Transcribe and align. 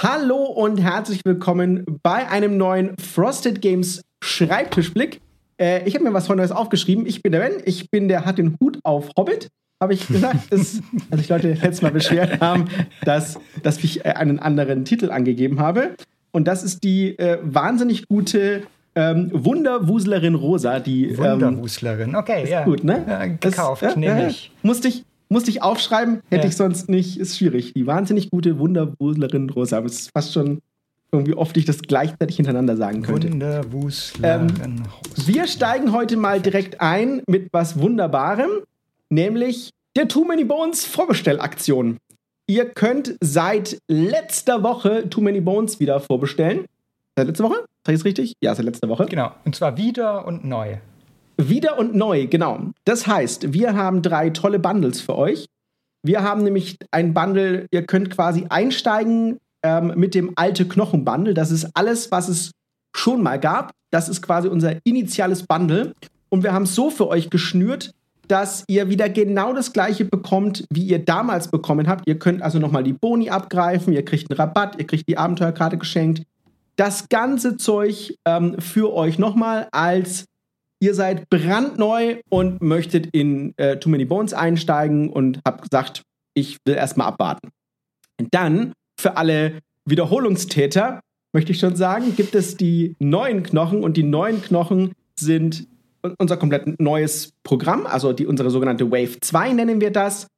Hallo 0.00 0.44
und 0.44 0.78
herzlich 0.78 1.22
willkommen 1.24 1.84
bei 2.04 2.28
einem 2.28 2.56
neuen 2.56 2.94
Frosted 3.00 3.60
Games 3.60 4.00
Schreibtischblick. 4.22 5.20
Äh, 5.60 5.88
ich 5.88 5.96
habe 5.96 6.04
mir 6.04 6.14
was 6.14 6.28
von 6.28 6.36
Neues 6.36 6.52
aufgeschrieben. 6.52 7.04
Ich 7.04 7.20
bin 7.20 7.32
der 7.32 7.40
Ben, 7.40 7.54
ich 7.64 7.90
bin 7.90 8.06
der 8.06 8.24
hat 8.24 8.38
den 8.38 8.56
Hut 8.60 8.78
auf 8.84 9.10
Hobbit. 9.18 9.48
Habe 9.82 9.94
ich 9.94 10.06
gesagt, 10.06 10.52
dass, 10.52 10.80
als 11.10 11.22
ich 11.22 11.28
Leute 11.28 11.48
letztes 11.48 11.82
Mal 11.82 11.90
beschwert 11.90 12.40
haben, 12.40 12.66
dass, 13.04 13.40
dass 13.64 13.82
ich 13.82 14.04
äh, 14.04 14.10
einen 14.10 14.38
anderen 14.38 14.84
Titel 14.84 15.10
angegeben 15.10 15.58
habe. 15.58 15.96
Und 16.30 16.46
das 16.46 16.62
ist 16.62 16.84
die 16.84 17.18
äh, 17.18 17.38
wahnsinnig 17.42 18.06
gute 18.06 18.62
ähm, 18.94 19.30
Wunderwuslerin 19.32 20.36
Rosa. 20.36 20.78
Die, 20.78 21.08
ähm, 21.08 21.18
Wunderwuslerin, 21.18 22.14
okay, 22.14 22.48
ja. 22.48 22.62
Gut, 22.62 22.84
ne? 22.84 23.04
Ja, 23.04 23.26
gekauft, 23.26 23.82
das, 23.82 23.96
nehme 23.96 24.28
ich. 24.28 24.52
Musste 24.62 24.86
ich 24.86 25.04
musste 25.28 25.50
ich 25.50 25.62
aufschreiben, 25.62 26.22
hätte 26.30 26.44
ja. 26.44 26.48
ich 26.48 26.56
sonst 26.56 26.88
nicht. 26.88 27.18
Ist 27.18 27.36
schwierig. 27.36 27.74
Die 27.74 27.86
wahnsinnig 27.86 28.30
gute 28.30 28.58
Wunderwuslerin 28.58 29.50
Rosa. 29.50 29.78
Aber 29.78 29.86
es 29.86 30.00
ist 30.00 30.10
fast 30.12 30.32
schon 30.32 30.60
irgendwie 31.12 31.34
oft 31.34 31.56
ich 31.56 31.64
das 31.64 31.80
gleichzeitig 31.80 32.36
hintereinander 32.36 32.76
sagen 32.76 33.02
könnte. 33.02 33.30
Wunderwuslerin 33.30 34.52
ähm, 34.62 34.82
Wir 35.16 35.46
steigen 35.46 35.92
heute 35.92 36.16
mal 36.16 36.40
direkt 36.40 36.80
ein 36.80 37.22
mit 37.26 37.48
was 37.52 37.80
Wunderbarem, 37.80 38.50
nämlich 39.08 39.70
der 39.96 40.08
Too 40.08 40.24
Many 40.24 40.44
Bones 40.44 40.84
Vorbestellaktion. 40.84 41.98
Ihr 42.46 42.66
könnt 42.66 43.16
seit 43.20 43.78
letzter 43.88 44.62
Woche 44.62 45.08
Too 45.08 45.20
Many 45.20 45.40
Bones 45.40 45.80
wieder 45.80 46.00
vorbestellen. 46.00 46.66
Seit 47.16 47.26
letzter 47.26 47.44
Woche? 47.44 47.64
Sag 47.86 47.94
ich 47.94 48.00
es 48.00 48.04
richtig? 48.04 48.34
Ja, 48.40 48.54
seit 48.54 48.64
letzter 48.64 48.88
Woche. 48.88 49.06
Genau. 49.06 49.32
Und 49.44 49.54
zwar 49.54 49.76
wieder 49.76 50.26
und 50.26 50.44
neu. 50.44 50.76
Wieder 51.40 51.78
und 51.78 51.94
neu, 51.94 52.26
genau. 52.26 52.70
Das 52.84 53.06
heißt, 53.06 53.52
wir 53.52 53.74
haben 53.74 54.02
drei 54.02 54.30
tolle 54.30 54.58
Bundles 54.58 55.00
für 55.00 55.16
euch. 55.16 55.46
Wir 56.02 56.22
haben 56.22 56.42
nämlich 56.42 56.78
ein 56.90 57.14
Bundle, 57.14 57.66
ihr 57.70 57.86
könnt 57.86 58.10
quasi 58.10 58.46
einsteigen 58.48 59.38
ähm, 59.62 59.92
mit 59.96 60.14
dem 60.14 60.32
alte 60.36 60.66
Knochen-Bundle. 60.66 61.34
Das 61.34 61.50
ist 61.50 61.70
alles, 61.74 62.10
was 62.10 62.28
es 62.28 62.50
schon 62.94 63.22
mal 63.22 63.38
gab. 63.38 63.70
Das 63.90 64.08
ist 64.08 64.20
quasi 64.20 64.48
unser 64.48 64.76
initiales 64.84 65.44
Bundle. 65.46 65.94
Und 66.28 66.42
wir 66.42 66.52
haben 66.52 66.64
es 66.64 66.74
so 66.74 66.90
für 66.90 67.08
euch 67.08 67.30
geschnürt, 67.30 67.92
dass 68.26 68.64
ihr 68.68 68.88
wieder 68.90 69.08
genau 69.08 69.54
das 69.54 69.72
gleiche 69.72 70.04
bekommt, 70.04 70.64
wie 70.70 70.86
ihr 70.86 71.04
damals 71.04 71.48
bekommen 71.48 71.88
habt. 71.88 72.06
Ihr 72.06 72.18
könnt 72.18 72.42
also 72.42 72.58
nochmal 72.58 72.84
die 72.84 72.92
Boni 72.92 73.30
abgreifen, 73.30 73.92
ihr 73.92 74.04
kriegt 74.04 74.30
einen 74.30 74.38
Rabatt, 74.38 74.76
ihr 74.78 74.86
kriegt 74.86 75.08
die 75.08 75.16
Abenteuerkarte 75.16 75.78
geschenkt. 75.78 76.22
Das 76.76 77.08
ganze 77.08 77.56
Zeug 77.56 78.14
ähm, 78.24 78.60
für 78.60 78.92
euch 78.92 79.18
nochmal 79.18 79.68
als 79.72 80.26
ihr 80.80 80.94
seid 80.94 81.28
brandneu 81.30 82.16
und 82.28 82.62
möchtet 82.62 83.08
in 83.12 83.52
äh, 83.56 83.78
Too 83.78 83.90
Many 83.90 84.04
Bones 84.04 84.32
einsteigen 84.32 85.10
und 85.10 85.40
habt 85.44 85.62
gesagt, 85.62 86.02
ich 86.34 86.58
will 86.64 86.74
erstmal 86.74 87.08
abwarten. 87.08 87.50
Und 88.20 88.32
dann 88.32 88.72
für 88.98 89.16
alle 89.16 89.58
Wiederholungstäter 89.84 91.00
möchte 91.32 91.52
ich 91.52 91.58
schon 91.58 91.76
sagen, 91.76 92.14
gibt 92.16 92.34
es 92.34 92.56
die 92.56 92.96
neuen 92.98 93.42
Knochen 93.42 93.82
und 93.82 93.96
die 93.96 94.02
neuen 94.02 94.42
Knochen 94.42 94.92
sind 95.18 95.66
unser 96.18 96.36
komplett 96.36 96.80
neues 96.80 97.32
Programm, 97.42 97.86
also 97.86 98.12
die, 98.12 98.26
unsere 98.26 98.50
sogenannte 98.50 98.90
Wave 98.90 99.20
2 99.20 99.52
nennen 99.52 99.80
wir 99.80 99.90
das. 99.90 100.28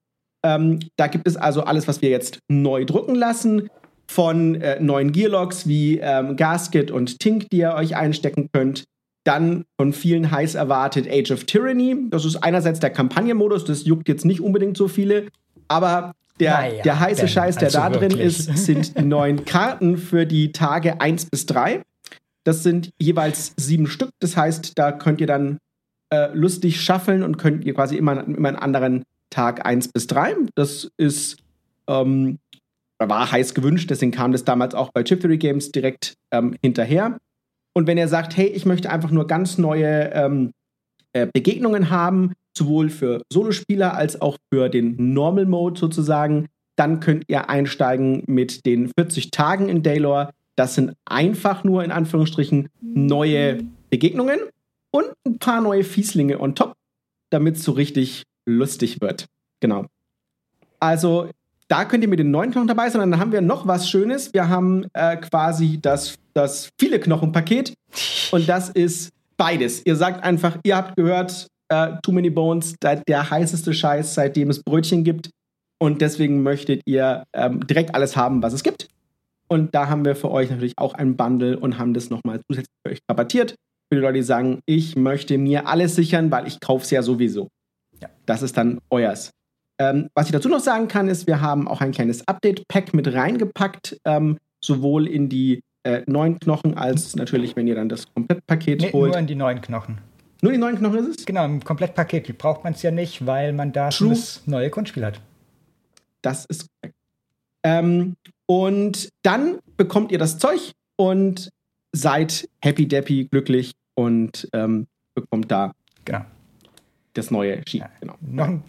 Ähm, 0.43 0.81
da 0.97 1.07
gibt 1.07 1.29
es 1.29 1.37
also 1.37 1.63
alles, 1.63 1.87
was 1.87 2.01
wir 2.01 2.09
jetzt 2.09 2.39
neu 2.49 2.87
drucken 2.87 3.15
lassen, 3.15 3.69
von 4.11 4.57
äh, 4.57 4.81
neuen 4.81 5.13
Gearlocks 5.13 5.69
wie 5.69 5.99
ähm, 5.99 6.37
Gasket 6.37 6.91
und 6.91 7.21
Tink, 7.21 7.49
die 7.51 7.59
ihr 7.59 7.75
euch 7.75 7.95
einstecken 7.95 8.49
könnt, 8.53 8.85
dann 9.25 9.65
von 9.79 9.93
vielen 9.93 10.31
heiß 10.31 10.55
erwartet 10.55 11.07
Age 11.11 11.31
of 11.33 11.45
Tyranny. 11.45 12.09
Das 12.11 12.25
ist 12.25 12.37
einerseits 12.37 12.81
der 12.81 12.91
Kampagnenmodus, 12.91 13.65
das 13.65 13.85
juckt 13.85 14.09
jetzt 14.09 14.25
nicht 14.25 14.41
unbedingt 14.41 14.77
so 14.77 14.89
viele, 14.89 15.29
aber 15.69 16.15
der, 16.39 16.53
naja, 16.53 16.83
der 16.83 17.01
heiße 17.01 17.29
Scheiß, 17.29 17.57
der 17.57 17.69
also 17.69 17.79
da 17.79 17.93
wirklich. 17.93 18.13
drin 18.15 18.27
ist, 18.27 18.57
sind 18.57 18.99
die 18.99 19.05
neuen 19.05 19.45
Karten 19.45 19.99
für 19.99 20.25
die 20.25 20.53
Tage 20.53 21.01
1 21.01 21.27
bis 21.27 21.45
3. 21.47 21.83
Das 22.45 22.63
sind 22.63 22.91
jeweils 22.99 23.53
sieben 23.59 23.87
Stück. 23.87 24.11
Das 24.21 24.39
heißt, 24.39 24.79
da 24.79 24.93
könnt 24.93 25.21
ihr 25.21 25.27
dann 25.27 25.59
äh, 26.09 26.29
lustig 26.33 26.81
schaffeln 26.81 27.23
und 27.23 27.37
könnt 27.37 27.65
ihr 27.67 27.75
quasi 27.75 27.97
immer, 27.97 28.27
immer 28.27 28.49
einen 28.49 28.57
anderen 28.57 29.05
Tag 29.29 29.67
1 29.67 29.89
bis 29.89 30.07
3. 30.07 30.35
Das 30.55 30.91
ist 30.97 31.37
ähm, 31.87 32.39
war 32.99 33.33
heiß 33.33 33.55
gewünscht, 33.55 33.91
deswegen 33.91 34.13
kam 34.13 34.33
das 34.33 34.45
damals 34.45 34.75
auch 34.75 34.91
bei 34.93 35.03
Chip 35.03 35.21
Theory 35.21 35.39
Games 35.39 35.73
direkt 35.73 36.15
ähm, 36.31 36.57
hinterher. 36.63 37.19
Und 37.73 37.87
wenn 37.87 37.99
er 37.99 38.09
sagt, 38.09 38.37
hey, 38.37 38.47
ich 38.47 38.67
möchte 38.67 38.91
einfach 38.91 39.11
nur 39.11 39.27
ganz 39.27 39.59
neue 39.59 40.11
ähm, 40.13 40.53
äh, 41.13 41.27
Begegnungen 41.33 41.91
haben, 41.91 42.33
sowohl 42.57 42.91
für 42.91 43.23
Solospieler 43.33 43.95
als 43.95 44.21
auch 44.21 44.37
für 44.53 44.69
den 44.69 45.15
Normal 45.15 45.47
Mode 45.47 45.79
sozusagen, 45.79 46.47
dann 46.77 47.01
könnt 47.01 47.25
ihr 47.29 47.49
einsteigen 47.49 48.23
mit 48.27 48.65
den 48.67 48.91
40 48.99 49.31
Tagen 49.31 49.69
in 49.69 49.83
Daylor. 49.83 50.31
Das 50.57 50.75
sind 50.75 50.95
einfach 51.05 51.65
nur 51.65 51.85
in 51.85 51.93
Anführungsstrichen 51.93 52.69
neue 52.81 53.61
Begegnungen 53.91 54.41
und 54.91 55.07
ein 55.27 55.39
paar 55.39 55.61
neue 55.61 55.85
Fieslinge 55.85 56.41
on 56.41 56.55
top, 56.55 56.75
damit 57.31 57.57
es 57.57 57.65
so 57.65 57.73
richtig 57.73 58.25
lustig 58.47 59.01
wird. 59.01 59.27
Genau. 59.61 59.87
Also 60.79 61.29
da 61.69 61.85
könnt 61.85 62.03
ihr 62.03 62.09
mit 62.09 62.19
den 62.19 62.31
neuen 62.31 62.51
Knochen 62.51 62.67
dabei 62.67 62.91
sein. 62.91 63.11
Dann 63.11 63.21
haben 63.21 63.33
wir 63.33 63.43
noch 63.43 63.67
was 63.67 63.89
Schönes. 63.89 64.35
Wir 64.35 64.49
haben 64.49 64.87
äh, 64.93 65.17
quasi 65.19 65.79
das, 65.81 66.19
das 66.35 66.69
viele 66.79 67.01
Knochen-Paket. 67.01 67.75
Und 68.31 68.49
das 68.49 68.69
ist 68.71 69.11
beides. 69.37 69.85
Ihr 69.85 69.97
sagt 69.97 70.23
einfach, 70.23 70.59
ihr 70.65 70.77
habt 70.77 70.97
gehört, 70.97 71.47
äh, 71.71 71.93
Too 72.03 72.13
Many 72.13 72.31
Bones, 72.31 72.75
der, 72.83 72.97
der, 72.97 73.31
heißeste 73.31 73.73
Scheiß, 73.73 74.15
seitdem 74.15 74.51
es 74.51 74.63
Brötchen 74.63 75.05
gibt. 75.05 75.31
Und 75.81 76.03
deswegen 76.03 76.43
möchtet 76.43 76.83
ihr 76.85 77.25
ähm, 77.33 77.67
direkt 77.67 77.95
alles 77.95 78.17
haben, 78.17 78.43
was 78.43 78.53
es 78.53 78.63
gibt. 78.63 78.89
Und 79.49 79.75
da 79.75 79.89
haben 79.89 80.05
wir 80.05 80.15
für 80.15 80.31
euch 80.31 80.51
natürlich 80.51 80.75
auch 80.77 80.95
ein 80.95 81.17
Bundle 81.17 81.59
und 81.59 81.79
haben 81.79 81.95
das 81.95 82.11
nochmal 82.11 82.41
zusätzlich 82.47 82.77
für 82.85 82.93
euch 82.93 82.99
rabattiert. 83.11 83.55
Für 83.89 83.97
die 83.97 84.03
Leute, 84.03 84.15
die 84.15 84.23
sagen, 84.23 84.61
ich 84.67 84.95
möchte 84.95 85.39
mir 85.39 85.67
alles 85.67 85.97
sichern, 85.97 86.31
weil 86.31 86.47
ich 86.47 86.61
kaufe 86.61 86.85
es 86.85 86.91
ja 86.91 87.03
sowieso. 87.03 87.49
Ja. 88.01 88.09
Das 88.27 88.43
ist 88.43 88.57
dann 88.57 88.79
euers. 88.91 89.31
Ähm, 89.81 90.09
was 90.15 90.27
ich 90.27 90.33
dazu 90.33 90.49
noch 90.49 90.61
sagen 90.61 90.89
kann, 90.89 91.09
ist, 91.09 91.27
wir 91.27 91.41
haben 91.41 91.67
auch 91.67 91.81
ein 91.81 91.93
kleines 91.93 92.29
Update-Pack 92.29 92.93
mit 92.93 93.13
reingepackt, 93.13 93.99
ähm, 94.05 94.37
sowohl 94.63 95.09
in 95.09 95.29
die 95.31 95.63
äh, 95.85 96.03
neuen 96.07 96.39
Knochen 96.39 96.77
als 96.77 97.17
natürlich, 97.17 97.57
wenn 97.57 97.67
ihr 97.67 97.75
dann 97.75 97.89
das 97.89 98.13
Komplettpaket 98.13 98.81
nee, 98.81 98.93
holt. 98.93 99.13
Nur 99.13 99.19
in 99.19 99.27
die 99.27 99.35
neuen 99.35 99.61
Knochen. 99.61 99.99
Nur 100.43 100.53
die 100.53 100.59
neuen 100.59 100.77
Knochen 100.77 100.99
ist 100.99 101.21
es? 101.21 101.27
Genau, 101.27 101.45
im 101.45 101.63
Komplettpaket 101.63 102.37
braucht 102.39 102.65
man 102.65 102.73
es 102.73 102.83
ja 102.83 102.91
nicht, 102.91 103.27
weil 103.27 103.53
man 103.53 103.73
da 103.73 103.91
schon 103.91 104.11
das 104.11 104.43
neue 104.47 104.71
Grundspiel 104.71 105.05
hat. 105.05 105.21
Das 106.23 106.45
ist 106.47 106.67
korrekt. 106.81 106.97
Ähm, 107.63 108.17
und 108.47 109.11
dann 109.23 109.59
bekommt 109.77 110.13
ihr 110.13 110.19
das 110.19 110.39
Zeug 110.39 110.73
und 110.97 111.51
seid 111.93 112.49
happy 112.63 112.89
deppy, 112.89 113.27
glücklich 113.27 113.73
und 113.95 114.49
ähm, 114.53 114.87
bekommt 115.15 115.51
da 115.51 115.73
genau. 116.05 116.25
das 117.15 117.31
neue 117.31 117.63
Ski. 117.67 117.79
Ja. 117.79 117.91
Genau. 118.01 118.15
Noch 118.21 118.49
ein 118.49 118.63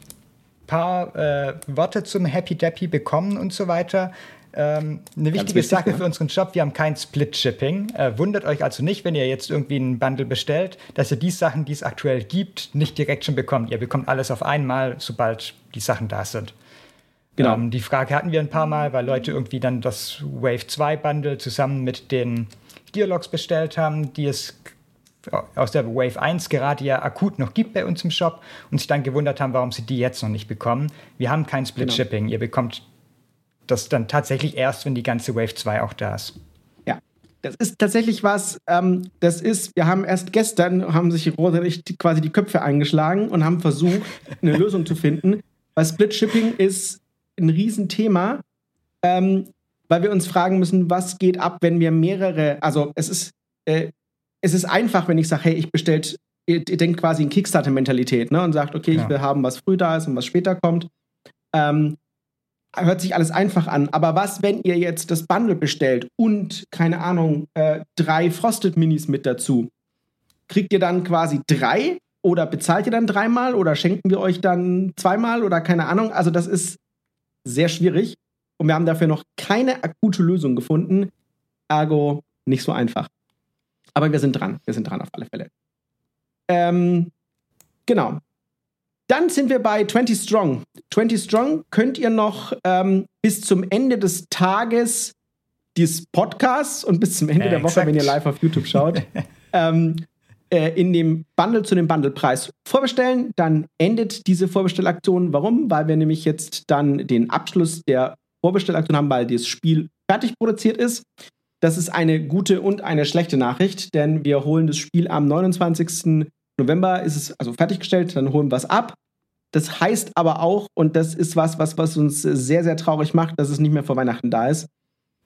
paar 0.67 1.15
äh, 1.15 1.55
Worte 1.67 2.03
zum 2.03 2.25
Happy 2.25 2.55
Dappy 2.55 2.87
bekommen 2.87 3.37
und 3.37 3.53
so 3.53 3.67
weiter. 3.67 4.11
Ähm, 4.53 4.99
eine 5.15 5.33
wichtige 5.33 5.55
wichtig, 5.55 5.69
Sache 5.69 5.91
ja. 5.91 5.97
für 5.97 6.03
unseren 6.03 6.29
Shop, 6.29 6.55
wir 6.55 6.61
haben 6.61 6.73
kein 6.73 6.95
Split-Shipping. 6.95 7.93
Äh, 7.95 8.17
wundert 8.17 8.43
euch 8.45 8.63
also 8.63 8.83
nicht, 8.83 9.05
wenn 9.05 9.15
ihr 9.15 9.27
jetzt 9.27 9.49
irgendwie 9.49 9.77
einen 9.77 9.97
Bundle 9.97 10.25
bestellt, 10.25 10.77
dass 10.93 11.11
ihr 11.11 11.17
die 11.17 11.31
Sachen, 11.31 11.63
die 11.65 11.71
es 11.71 11.83
aktuell 11.83 12.23
gibt, 12.23 12.75
nicht 12.75 12.97
direkt 12.97 13.23
schon 13.23 13.35
bekommt. 13.35 13.71
Ihr 13.71 13.77
bekommt 13.77 14.09
alles 14.09 14.29
auf 14.29 14.43
einmal, 14.43 14.95
sobald 14.97 15.53
die 15.73 15.79
Sachen 15.79 16.07
da 16.09 16.25
sind. 16.25 16.53
Genau. 17.37 17.53
Ähm, 17.53 17.71
die 17.71 17.79
Frage 17.79 18.13
hatten 18.13 18.31
wir 18.31 18.41
ein 18.41 18.49
paar 18.49 18.67
Mal, 18.67 18.91
weil 18.91 19.05
Leute 19.05 19.31
irgendwie 19.31 19.61
dann 19.61 19.79
das 19.79 20.21
Wave 20.21 20.67
2 20.67 20.97
Bundle 20.97 21.37
zusammen 21.37 21.83
mit 21.83 22.11
den 22.11 22.47
Gearlocks 22.91 23.29
bestellt 23.29 23.77
haben, 23.77 24.11
die 24.13 24.25
es 24.25 24.59
aus 25.55 25.71
der 25.71 25.85
Wave 25.85 26.19
1 26.19 26.49
gerade 26.49 26.83
ja 26.83 27.01
akut 27.03 27.37
noch 27.37 27.53
gibt 27.53 27.73
bei 27.73 27.85
uns 27.85 28.03
im 28.03 28.11
Shop 28.11 28.41
und 28.71 28.79
sich 28.79 28.87
dann 28.87 29.03
gewundert 29.03 29.39
haben, 29.39 29.53
warum 29.53 29.71
sie 29.71 29.83
die 29.83 29.99
jetzt 29.99 30.23
noch 30.23 30.29
nicht 30.29 30.47
bekommen. 30.47 30.91
Wir 31.17 31.29
haben 31.29 31.45
kein 31.45 31.63
genau. 31.63 31.91
Shipping. 31.91 32.27
Ihr 32.27 32.39
bekommt 32.39 32.83
das 33.67 33.89
dann 33.89 34.07
tatsächlich 34.07 34.57
erst, 34.57 34.85
wenn 34.85 34.95
die 34.95 35.03
ganze 35.03 35.35
Wave 35.35 35.55
2 35.55 35.81
auch 35.81 35.93
da 35.93 36.15
ist. 36.15 36.39
Ja, 36.87 36.99
das 37.41 37.55
ist 37.55 37.79
tatsächlich 37.79 38.23
was, 38.23 38.59
ähm, 38.67 39.09
das 39.19 39.41
ist, 39.41 39.75
wir 39.75 39.85
haben 39.85 40.03
erst 40.03 40.33
gestern, 40.33 40.93
haben 40.93 41.11
sich 41.11 41.37
Rosa 41.37 41.61
quasi 41.97 42.21
die 42.21 42.29
Köpfe 42.29 42.61
eingeschlagen 42.61 43.29
und 43.29 43.43
haben 43.43 43.59
versucht, 43.61 44.01
eine 44.41 44.57
Lösung 44.57 44.85
zu 44.85 44.95
finden, 44.95 45.41
weil 45.75 45.85
Split 45.85 46.13
Shipping 46.13 46.55
ist 46.57 47.01
ein 47.39 47.49
Riesenthema, 47.49 48.41
ähm, 49.03 49.47
weil 49.87 50.03
wir 50.03 50.11
uns 50.11 50.27
fragen 50.27 50.59
müssen, 50.59 50.89
was 50.89 51.17
geht 51.17 51.39
ab, 51.39 51.57
wenn 51.61 51.79
wir 51.79 51.91
mehrere, 51.91 52.61
also 52.61 52.91
es 52.95 53.09
ist, 53.09 53.31
äh, 53.65 53.91
es 54.41 54.53
ist 54.53 54.65
einfach, 54.65 55.07
wenn 55.07 55.17
ich 55.17 55.27
sage, 55.27 55.43
hey, 55.43 55.53
ich 55.53 55.71
bestellt, 55.71 56.17
ihr, 56.47 56.63
ihr, 56.67 56.77
denkt 56.77 56.99
quasi 56.99 57.23
in 57.23 57.29
Kickstarter-Mentalität, 57.29 58.31
ne? 58.31 58.41
Und 58.41 58.53
sagt, 58.53 58.75
okay, 58.75 58.93
ja. 58.93 59.03
ich 59.03 59.09
will 59.09 59.21
haben, 59.21 59.43
was 59.43 59.57
früh 59.57 59.77
da 59.77 59.97
ist 59.97 60.07
und 60.07 60.15
was 60.15 60.25
später 60.25 60.55
kommt. 60.55 60.87
Ähm, 61.53 61.97
hört 62.75 63.01
sich 63.01 63.15
alles 63.15 63.31
einfach 63.31 63.67
an. 63.67 63.89
Aber 63.89 64.15
was, 64.15 64.41
wenn 64.41 64.61
ihr 64.61 64.77
jetzt 64.77 65.11
das 65.11 65.27
Bundle 65.27 65.55
bestellt 65.55 66.07
und, 66.17 66.65
keine 66.71 66.99
Ahnung, 66.99 67.47
äh, 67.53 67.81
drei 67.95 68.31
Frosted 68.31 68.77
Minis 68.77 69.07
mit 69.07 69.25
dazu? 69.25 69.69
Kriegt 70.47 70.73
ihr 70.73 70.79
dann 70.79 71.03
quasi 71.03 71.41
drei 71.47 71.99
oder 72.21 72.45
bezahlt 72.45 72.85
ihr 72.85 72.91
dann 72.91 73.07
dreimal 73.07 73.55
oder 73.55 73.75
schenken 73.75 74.09
wir 74.09 74.19
euch 74.19 74.41
dann 74.41 74.93
zweimal 74.95 75.43
oder 75.43 75.61
keine 75.61 75.87
Ahnung? 75.87 76.11
Also, 76.11 76.29
das 76.31 76.47
ist 76.47 76.77
sehr 77.43 77.69
schwierig. 77.69 78.15
und 78.57 78.67
wir 78.67 78.75
haben 78.75 78.85
dafür 78.85 79.07
noch 79.07 79.23
keine 79.37 79.83
akute 79.83 80.21
Lösung 80.21 80.55
gefunden. 80.55 81.09
Ergo 81.67 82.21
nicht 82.45 82.61
so 82.61 82.71
einfach. 82.71 83.07
Aber 83.95 84.11
wir 84.11 84.19
sind 84.19 84.33
dran. 84.33 84.59
Wir 84.65 84.73
sind 84.73 84.87
dran 84.87 85.01
auf 85.01 85.09
alle 85.13 85.25
Fälle. 85.25 85.47
Ähm, 86.47 87.11
genau. 87.85 88.19
Dann 89.11 89.27
sind 89.27 89.49
wir 89.49 89.59
bei 89.59 89.83
20 89.83 90.21
Strong. 90.21 90.63
20 90.93 91.21
Strong 91.21 91.65
könnt 91.69 91.97
ihr 91.97 92.09
noch 92.09 92.53
ähm, 92.63 93.07
bis 93.21 93.41
zum 93.41 93.65
Ende 93.69 93.97
des 93.97 94.27
Tages 94.29 95.11
dieses 95.75 96.05
Podcasts 96.13 96.85
und 96.85 97.01
bis 97.01 97.17
zum 97.17 97.27
Ende 97.27 97.47
äh, 97.47 97.49
der 97.49 97.61
Woche, 97.61 97.85
wenn 97.85 97.93
ihr 97.93 98.05
live 98.05 98.25
auf 98.25 98.41
YouTube 98.41 98.65
schaut, 98.65 99.01
ähm, 99.51 99.97
äh, 100.49 100.79
in 100.79 100.93
dem 100.93 101.25
Bundle 101.35 101.63
zu 101.63 101.75
dem 101.75 101.89
Bundlepreis 101.89 102.51
vorbestellen. 102.65 103.31
Dann 103.35 103.65
endet 103.77 104.27
diese 104.27 104.47
Vorbestellaktion. 104.47 105.33
Warum? 105.33 105.69
Weil 105.69 105.89
wir 105.89 105.97
nämlich 105.97 106.23
jetzt 106.23 106.71
dann 106.71 107.05
den 107.05 107.31
Abschluss 107.31 107.81
der 107.83 108.15
Vorbestellaktion 108.39 108.95
haben, 108.95 109.09
weil 109.09 109.27
das 109.27 109.45
Spiel 109.45 109.89
fertig 110.09 110.35
produziert 110.39 110.77
ist. 110.77 111.03
Das 111.59 111.77
ist 111.77 111.89
eine 111.89 112.25
gute 112.25 112.61
und 112.61 112.79
eine 112.79 113.03
schlechte 113.03 113.35
Nachricht, 113.35 113.93
denn 113.93 114.23
wir 114.23 114.45
holen 114.45 114.67
das 114.67 114.77
Spiel 114.77 115.09
am 115.09 115.27
29. 115.27 116.27
November, 116.57 117.03
ist 117.03 117.17
es 117.17 117.39
also 117.39 117.51
fertiggestellt, 117.51 118.15
dann 118.15 118.31
holen 118.31 118.49
wir 118.49 118.55
es 118.55 118.65
ab. 118.65 118.93
Das 119.51 119.81
heißt 119.81 120.11
aber 120.15 120.41
auch, 120.41 120.67
und 120.73 120.95
das 120.95 121.13
ist 121.13 121.35
was, 121.35 121.59
was, 121.59 121.77
was 121.77 121.97
uns 121.97 122.21
sehr, 122.21 122.63
sehr 122.63 122.77
traurig 122.77 123.13
macht, 123.13 123.39
dass 123.39 123.49
es 123.49 123.59
nicht 123.59 123.73
mehr 123.73 123.83
vor 123.83 123.95
Weihnachten 123.95 124.31
da 124.31 124.47
ist. 124.47 124.67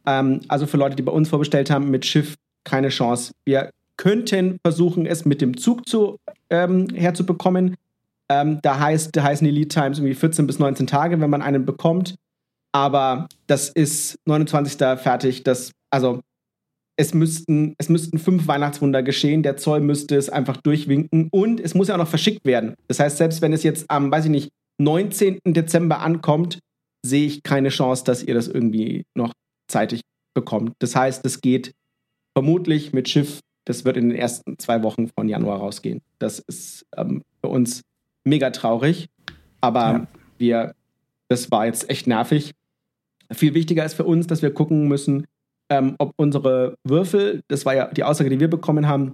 Ähm, 0.06 0.42
also 0.48 0.66
für 0.66 0.78
Leute, 0.78 0.96
die 0.96 1.04
bei 1.04 1.12
uns 1.12 1.30
vorbestellt 1.30 1.70
haben, 1.70 1.92
mit 1.92 2.06
Schiff 2.06 2.36
keine 2.64 2.90
Chance. 2.90 3.34
Wir 3.46 3.70
könnten 3.98 4.58
versuchen, 4.64 5.06
es 5.06 5.26
mit 5.26 5.42
dem 5.42 5.58
Zug 5.58 5.88
zu, 5.88 6.18
ähm, 6.50 6.88
herzubekommen. 6.94 7.76
Ähm, 8.28 8.60
da, 8.62 8.80
heißt, 8.80 9.16
da 9.16 9.24
heißen 9.24 9.46
die 9.46 9.52
Lead 9.52 9.72
Times 9.72 10.00
irgendwie 10.00 10.16
14 10.16 10.48
bis 10.48 10.60
19 10.60 10.88
Tage, 10.88 11.22
wenn 11.22 11.30
man 11.30 11.42
einen 11.42 11.66
bekommt. 11.66 12.16
Aber 12.72 13.28
das 13.48 13.70
ist 13.70 14.18
29. 14.26 14.78
fertig. 15.00 15.44
Das, 15.44 15.72
also 15.92 16.22
es 16.98 17.14
müssten, 17.14 17.76
es 17.78 17.90
müssten 17.90 18.18
fünf 18.18 18.48
Weihnachtswunder 18.48 19.04
geschehen. 19.04 19.44
Der 19.44 19.58
Zoll 19.58 19.82
müsste 19.82 20.16
es 20.16 20.30
einfach 20.30 20.58
durchwinken. 20.58 21.30
Und 21.32 21.60
es 21.60 21.76
muss 21.76 21.90
ja 21.90 21.96
auch 21.96 22.00
noch 22.00 22.08
verschickt 22.08 22.46
werden. 22.46 22.76
Das 22.88 23.00
heißt, 23.00 23.18
selbst 23.18 23.42
wenn 23.42 23.54
es 23.54 23.64
jetzt 23.64 23.90
am, 23.90 24.12
weiß 24.12 24.26
ich 24.26 24.32
nicht, 24.32 24.52
19. 24.78 25.40
Dezember 25.46 26.00
ankommt, 26.02 26.60
sehe 27.06 27.26
ich 27.28 27.44
keine 27.44 27.70
Chance, 27.70 28.04
dass 28.04 28.24
ihr 28.24 28.34
das 28.34 28.48
irgendwie 28.48 29.06
noch 29.14 29.34
zeitig 29.68 30.02
bekommt. 30.34 30.74
Das 30.80 30.96
heißt, 30.96 31.26
es 31.26 31.42
geht 31.42 31.74
vermutlich 32.34 32.94
mit 32.94 33.10
Schiff, 33.10 33.40
das 33.66 33.86
wird 33.86 33.98
in 33.98 34.10
den 34.10 34.18
ersten 34.18 34.58
zwei 34.60 34.84
Wochen 34.84 35.08
von 35.08 35.28
Januar 35.28 35.60
rausgehen. 35.60 36.02
Das 36.20 36.40
ist 36.40 36.86
ähm, 36.96 37.24
für 37.42 37.50
uns 37.50 37.82
mega 38.24 38.52
traurig. 38.52 39.08
Aber 39.62 39.80
ja. 39.80 40.08
wir, 40.38 40.76
das 41.30 41.50
war 41.52 41.66
jetzt 41.66 41.90
echt 41.90 42.08
nervig. 42.08 42.54
Viel 43.32 43.54
wichtiger 43.54 43.86
ist 43.86 43.96
für 43.96 44.04
uns, 44.04 44.28
dass 44.28 44.42
wir 44.42 44.54
gucken 44.54 44.88
müssen, 44.88 45.26
ähm, 45.70 45.96
ob 45.98 46.14
unsere 46.18 46.76
Würfel, 46.84 47.42
das 47.48 47.66
war 47.66 47.76
ja 47.76 47.88
die 47.92 48.04
Aussage, 48.04 48.30
die 48.30 48.40
wir 48.40 48.50
bekommen 48.50 48.88
haben, 48.88 49.14